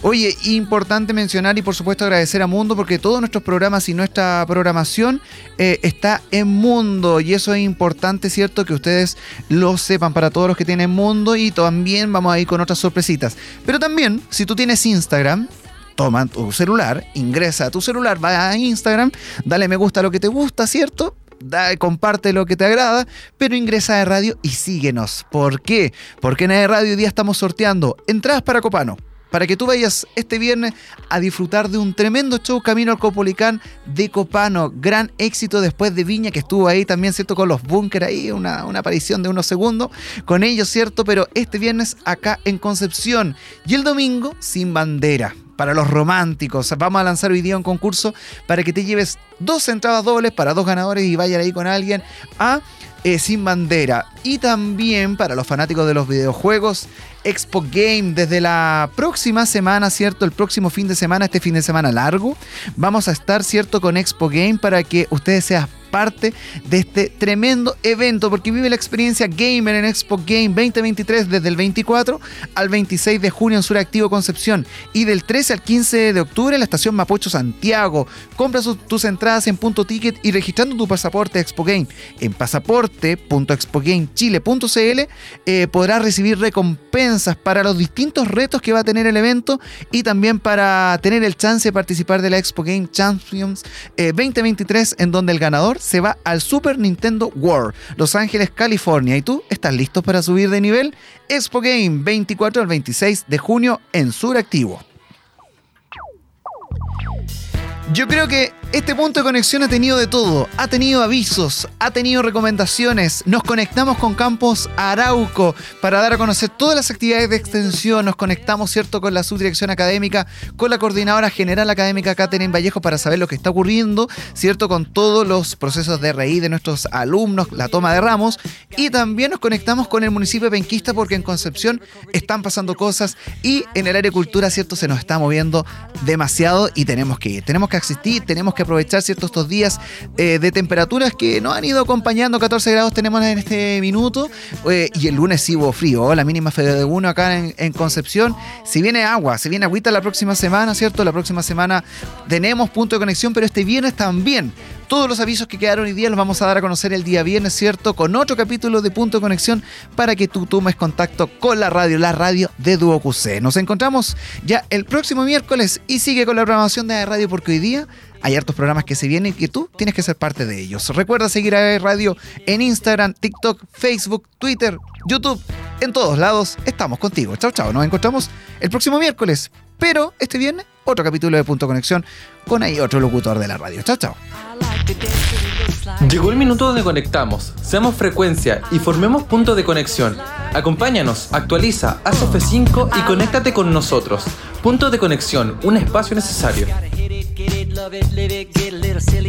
Oye, 0.03 0.35
importante 0.45 1.13
mencionar 1.13 1.59
y 1.59 1.61
por 1.61 1.75
supuesto 1.75 2.05
agradecer 2.05 2.41
a 2.41 2.47
Mundo 2.47 2.75
porque 2.75 2.97
todos 2.97 3.19
nuestros 3.19 3.43
programas 3.43 3.87
y 3.87 3.93
nuestra 3.93 4.43
programación 4.47 5.21
eh, 5.59 5.79
está 5.83 6.23
en 6.31 6.47
Mundo 6.47 7.19
y 7.19 7.35
eso 7.35 7.53
es 7.53 7.61
importante, 7.61 8.31
¿cierto? 8.31 8.65
Que 8.65 8.73
ustedes 8.73 9.15
lo 9.47 9.77
sepan 9.77 10.11
para 10.11 10.31
todos 10.31 10.47
los 10.47 10.57
que 10.57 10.65
tienen 10.65 10.89
Mundo 10.89 11.35
y 11.35 11.51
también 11.51 12.11
vamos 12.11 12.33
a 12.33 12.39
ir 12.39 12.47
con 12.47 12.59
otras 12.61 12.79
sorpresitas. 12.79 13.37
Pero 13.63 13.77
también, 13.77 14.23
si 14.31 14.47
tú 14.47 14.55
tienes 14.55 14.83
Instagram, 14.87 15.47
toma 15.95 16.25
tu 16.25 16.51
celular, 16.51 17.05
ingresa 17.13 17.67
a 17.67 17.69
tu 17.71 17.79
celular, 17.79 18.23
va 18.23 18.49
a 18.49 18.57
Instagram, 18.57 19.11
dale 19.45 19.67
me 19.67 19.75
gusta 19.75 19.99
a 19.99 20.03
lo 20.03 20.09
que 20.09 20.19
te 20.19 20.27
gusta, 20.29 20.65
¿cierto? 20.65 21.15
Da- 21.39 21.77
comparte 21.77 22.33
lo 22.33 22.47
que 22.47 22.55
te 22.57 22.65
agrada, 22.65 23.05
pero 23.37 23.55
ingresa 23.55 24.01
a 24.01 24.05
radio 24.05 24.35
y 24.41 24.49
síguenos. 24.49 25.27
¿Por 25.31 25.61
qué? 25.61 25.93
Porque 26.21 26.45
en 26.45 26.67
Radio 26.67 26.89
hoy 26.89 26.95
día 26.95 27.07
estamos 27.07 27.37
sorteando 27.37 27.97
entradas 28.07 28.41
para 28.41 28.61
Copano. 28.61 28.97
Para 29.31 29.47
que 29.47 29.57
tú 29.57 29.65
vayas 29.65 30.05
este 30.15 30.37
viernes 30.37 30.73
a 31.09 31.19
disfrutar 31.19 31.69
de 31.69 31.77
un 31.77 31.93
tremendo 31.93 32.37
show 32.37 32.61
camino 32.61 32.91
al 32.91 32.99
Copolicán 32.99 33.61
de 33.85 34.09
Copano. 34.09 34.71
Gran 34.75 35.11
éxito 35.17 35.61
después 35.61 35.95
de 35.95 36.03
Viña, 36.03 36.31
que 36.31 36.39
estuvo 36.39 36.67
ahí 36.67 36.85
también, 36.85 37.13
¿cierto? 37.13 37.33
Con 37.33 37.47
los 37.47 37.63
búnker 37.63 38.03
ahí, 38.03 38.29
una, 38.29 38.65
una 38.65 38.79
aparición 38.79 39.23
de 39.23 39.29
unos 39.29 39.45
segundos 39.45 39.89
con 40.25 40.43
ellos, 40.43 40.69
¿cierto? 40.69 41.05
Pero 41.05 41.27
este 41.33 41.57
viernes 41.57 41.97
acá 42.05 42.39
en 42.45 42.57
Concepción. 42.57 43.35
Y 43.65 43.75
el 43.75 43.83
domingo, 43.83 44.35
sin 44.39 44.73
bandera. 44.73 45.33
Para 45.55 45.73
los 45.75 45.89
románticos, 45.89 46.73
vamos 46.77 47.01
a 47.01 47.03
lanzar 47.03 47.31
hoy 47.31 47.41
día 47.41 47.55
un 47.55 47.61
concurso 47.61 48.15
para 48.47 48.63
que 48.63 48.73
te 48.73 48.83
lleves 48.83 49.19
dos 49.37 49.69
entradas 49.69 50.03
dobles 50.03 50.31
para 50.31 50.55
dos 50.55 50.65
ganadores 50.65 51.03
y 51.03 51.15
vayan 51.15 51.41
ahí 51.41 51.51
con 51.51 51.67
alguien 51.67 52.01
a 52.39 52.61
eh, 53.03 53.19
Sin 53.19 53.43
Bandera. 53.43 54.05
Y 54.23 54.37
también 54.37 55.17
para 55.17 55.35
los 55.35 55.47
fanáticos 55.47 55.87
de 55.87 55.93
los 55.93 56.07
videojuegos, 56.07 56.87
Expo 57.23 57.61
Game 57.61 58.13
desde 58.13 58.41
la 58.41 58.89
próxima 58.95 59.45
semana, 59.45 59.89
¿cierto? 59.89 60.25
El 60.25 60.31
próximo 60.31 60.69
fin 60.69 60.87
de 60.87 60.95
semana, 60.95 61.25
este 61.25 61.39
fin 61.39 61.53
de 61.53 61.61
semana 61.61 61.91
largo, 61.91 62.37
vamos 62.75 63.07
a 63.07 63.11
estar, 63.11 63.43
¿cierto? 63.43 63.81
Con 63.81 63.97
Expo 63.97 64.29
Game 64.29 64.57
para 64.57 64.83
que 64.83 65.07
ustedes 65.09 65.45
sean 65.45 65.67
parte 65.91 66.33
de 66.69 66.79
este 66.79 67.09
tremendo 67.09 67.75
evento, 67.83 68.29
porque 68.29 68.51
vive 68.51 68.69
la 68.69 68.75
experiencia 68.75 69.27
gamer 69.27 69.75
en 69.75 69.85
Expo 69.85 70.17
Game 70.17 70.49
2023 70.49 71.29
desde 71.29 71.47
el 71.47 71.55
24 71.55 72.19
al 72.55 72.69
26 72.69 73.21
de 73.21 73.29
junio 73.29 73.59
en 73.59 73.63
Suractivo 73.63 74.09
Concepción 74.09 74.65
y 74.93 75.03
del 75.03 75.23
13 75.23 75.53
al 75.53 75.61
15 75.61 76.13
de 76.13 76.21
octubre 76.21 76.55
en 76.55 76.61
la 76.61 76.65
estación 76.65 76.95
Mapocho 76.95 77.29
Santiago. 77.29 78.07
Compra 78.35 78.61
tus 78.87 79.05
entradas 79.05 79.45
en 79.47 79.57
punto 79.57 79.85
ticket 79.85 80.17
y 80.23 80.31
registrando 80.31 80.75
tu 80.75 80.87
pasaporte 80.87 81.39
Expo 81.39 81.63
Game 81.63 81.87
en 82.19 82.33
pasaporte.expogamechile.cl 82.33 85.01
eh, 85.45 85.67
podrás 85.67 86.01
recibir 86.01 86.39
recompensas 86.39 87.35
para 87.35 87.63
los 87.63 87.77
distintos 87.77 88.27
retos 88.27 88.59
que 88.61 88.73
va 88.73 88.79
a 88.79 88.83
tener 88.83 89.05
el 89.07 89.17
evento 89.17 89.59
y 89.91 90.03
también 90.03 90.39
para 90.39 90.97
tener 91.01 91.23
el 91.23 91.35
chance 91.35 91.69
de 91.69 91.73
participar 91.73 92.21
de 92.21 92.29
la 92.29 92.37
Expo 92.37 92.63
Game 92.63 92.87
Champions 92.89 93.63
eh, 93.97 94.13
2023 94.15 94.95
en 94.99 95.11
donde 95.11 95.33
el 95.33 95.39
ganador 95.39 95.79
se 95.81 95.99
va 95.99 96.17
al 96.23 96.41
Super 96.41 96.77
Nintendo 96.77 97.31
World, 97.35 97.73
Los 97.97 98.15
Ángeles, 98.15 98.51
California. 98.51 99.17
¿Y 99.17 99.21
tú 99.21 99.43
estás 99.49 99.73
listo 99.73 100.03
para 100.03 100.21
subir 100.21 100.49
de 100.49 100.61
nivel? 100.61 100.95
Expo 101.27 101.59
Game 101.59 102.03
24 102.03 102.61
al 102.61 102.67
26 102.67 103.25
de 103.27 103.37
junio 103.37 103.81
en 103.91 104.11
Suractivo. 104.11 104.81
Yo 107.93 108.07
creo 108.07 108.27
que 108.27 108.53
este 108.73 108.95
punto 108.95 109.19
de 109.19 109.25
conexión 109.25 109.63
ha 109.63 109.67
tenido 109.67 109.97
de 109.97 110.07
todo. 110.07 110.47
Ha 110.55 110.67
tenido 110.69 111.03
avisos, 111.03 111.67
ha 111.79 111.91
tenido 111.91 112.21
recomendaciones. 112.21 113.23
Nos 113.25 113.43
conectamos 113.43 113.97
con 113.97 114.15
Campos 114.15 114.69
Arauco 114.77 115.55
para 115.81 115.99
dar 115.99 116.13
a 116.13 116.17
conocer 116.17 116.47
todas 116.47 116.75
las 116.75 116.89
actividades 116.89 117.29
de 117.29 117.35
extensión. 117.35 118.05
Nos 118.05 118.15
conectamos, 118.15 118.71
¿cierto?, 118.71 119.01
con 119.01 119.13
la 119.13 119.23
subdirección 119.23 119.71
académica, 119.71 120.25
con 120.55 120.69
la 120.69 120.77
coordinadora 120.77 121.29
general 121.29 121.69
académica 121.69 122.15
Catherine 122.15 122.53
Vallejo 122.53 122.79
para 122.79 122.97
saber 122.97 123.19
lo 123.19 123.27
que 123.27 123.35
está 123.35 123.49
ocurriendo, 123.49 124.07
¿cierto?, 124.33 124.69
con 124.69 124.85
todos 124.85 125.27
los 125.27 125.57
procesos 125.57 125.99
de 125.99 126.13
RI 126.13 126.39
de 126.39 126.47
nuestros 126.47 126.87
alumnos, 126.91 127.51
la 127.51 127.67
toma 127.67 127.93
de 127.93 127.99
ramos. 127.99 128.39
Y 128.77 128.89
también 128.89 129.31
nos 129.31 129.41
conectamos 129.41 129.89
con 129.89 130.05
el 130.05 130.11
municipio 130.11 130.49
de 130.49 130.51
Penquista 130.51 130.93
porque 130.93 131.15
en 131.15 131.23
Concepción 131.23 131.81
están 132.13 132.41
pasando 132.41 132.75
cosas 132.75 133.17
y 133.43 133.65
en 133.73 133.87
el 133.87 133.97
área 133.97 134.09
de 134.09 134.11
cultura, 134.11 134.49
¿cierto?, 134.49 134.77
se 134.77 134.87
nos 134.87 134.99
está 134.99 135.19
moviendo 135.19 135.65
demasiado 136.05 136.69
y 136.73 136.85
tenemos 136.85 137.19
que 137.19 137.29
ir. 137.29 137.43
Tenemos 137.43 137.67
que 137.67 137.75
asistir, 137.75 138.23
tenemos 138.25 138.53
que 138.53 138.60
aprovechar 138.61 139.01
ciertos 139.01 139.31
estos 139.31 139.47
días 139.47 139.79
eh, 140.17 140.39
de 140.39 140.51
temperaturas 140.51 141.13
que 141.17 141.39
nos 141.41 141.55
han 141.55 141.63
ido 141.63 141.81
acompañando. 141.81 142.39
14 142.39 142.71
grados 142.71 142.93
tenemos 142.93 143.23
en 143.23 143.37
este 143.37 143.79
minuto 143.81 144.29
eh, 144.69 144.89
y 144.93 145.07
el 145.07 145.15
lunes 145.15 145.41
sí 145.41 145.55
hubo 145.55 145.71
frío. 145.71 146.13
La 146.15 146.23
mínima 146.23 146.51
fue 146.51 146.65
de 146.65 146.83
1 146.83 147.09
acá 147.09 147.37
en, 147.37 147.71
Concepción. 147.71 148.35
Si 148.65 148.81
viene 148.81 149.03
agua, 149.03 149.37
si 149.37 149.49
viene 149.49 149.65
agüita 149.65 149.89
la 149.91 150.01
próxima 150.01 150.35
semana, 150.35 150.75
¿cierto? 150.75 151.03
La 151.03 151.11
próxima 151.11 151.41
semana 151.41 151.83
tenemos 152.27 152.69
punto 152.69 152.95
de 152.95 152.99
conexión, 152.99 153.33
pero 153.33 153.45
este 153.45 153.63
viernes 153.63 153.95
también. 153.95 154.51
Todos 154.87 155.07
los 155.07 155.21
avisos 155.21 155.47
que 155.47 155.57
quedaron 155.57 155.85
hoy 155.85 155.93
día 155.93 156.09
los 156.09 156.17
vamos 156.17 156.41
a 156.41 156.45
dar 156.45 156.57
a 156.57 156.61
conocer 156.61 156.91
el 156.91 157.05
día 157.05 157.23
viernes, 157.23 157.53
¿cierto? 157.53 157.93
Con 157.93 158.13
otro 158.17 158.35
capítulo 158.35 158.81
de 158.81 158.91
Punto 158.91 159.17
de 159.17 159.21
Conexión 159.21 159.63
para 159.95 160.17
que 160.17 160.27
tú 160.27 160.45
tomes 160.45 160.75
contacto 160.75 161.27
con 161.39 161.61
la 161.61 161.69
radio, 161.69 161.97
la 161.97 162.11
radio 162.11 162.51
de 162.57 162.75
Duo 162.75 162.99
QC. 162.99 163.39
Nos 163.41 163.55
encontramos 163.55 164.17
ya 164.45 164.65
el 164.69 164.83
próximo 164.83 165.23
miércoles 165.23 165.79
y 165.87 165.99
sigue 165.99 166.25
con 166.25 166.35
la 166.35 166.43
programación 166.43 166.87
de 166.87 167.05
radio 167.05 167.29
porque 167.29 167.53
hoy 167.53 167.59
día 167.59 167.87
hay 168.21 168.35
hartos 168.35 168.55
programas 168.55 168.83
que 168.83 168.95
se 168.95 169.07
vienen 169.07 169.33
y 169.35 169.35
que 169.35 169.47
tú 169.47 169.69
tienes 169.75 169.95
que 169.95 170.03
ser 170.03 170.15
parte 170.15 170.45
de 170.45 170.59
ellos. 170.59 170.89
Recuerda 170.89 171.29
seguir 171.29 171.55
a 171.55 171.79
Radio 171.79 172.15
en 172.45 172.61
Instagram, 172.61 173.13
TikTok, 173.13 173.63
Facebook, 173.71 174.27
Twitter, 174.37 174.77
YouTube. 175.07 175.41
En 175.79 175.93
todos 175.93 176.17
lados 176.17 176.57
estamos 176.65 176.99
contigo. 176.99 177.35
Chao, 177.35 177.51
chao. 177.51 177.73
Nos 177.73 177.85
encontramos 177.85 178.29
el 178.59 178.69
próximo 178.69 178.99
miércoles. 178.99 179.51
Pero 179.79 180.13
este 180.19 180.37
viernes, 180.37 180.67
otro 180.83 181.03
capítulo 181.03 181.37
de 181.37 181.43
Punto 181.43 181.65
Conexión 181.65 182.05
con 182.47 182.61
ahí 182.61 182.79
otro 182.79 182.99
locutor 182.99 183.39
de 183.39 183.47
la 183.47 183.57
radio. 183.57 183.81
Chao, 183.81 183.97
chao. 183.97 184.15
Llegó 186.07 186.29
el 186.31 186.37
minuto 186.37 186.67
donde 186.67 186.83
conectamos, 186.83 187.53
seamos 187.63 187.95
frecuencia 187.95 188.61
y 188.71 188.77
formemos 188.77 189.23
punto 189.23 189.55
de 189.55 189.63
conexión. 189.63 190.17
Acompáñanos, 190.53 191.29
actualiza, 191.31 191.99
haz 192.03 192.21
F5 192.21 192.89
y 192.99 193.01
conéctate 193.01 193.53
con 193.53 193.73
nosotros. 193.73 194.23
Punto 194.61 194.91
de 194.91 194.99
conexión, 194.99 195.57
un 195.63 195.77
espacio 195.77 196.15
necesario. 196.15 196.67
Love 197.73 197.93
it, 197.93 198.11
live 198.13 198.31
it, 198.33 198.53
get 198.53 198.73
a 198.73 198.75
little 198.75 198.99
silly. 198.99 199.21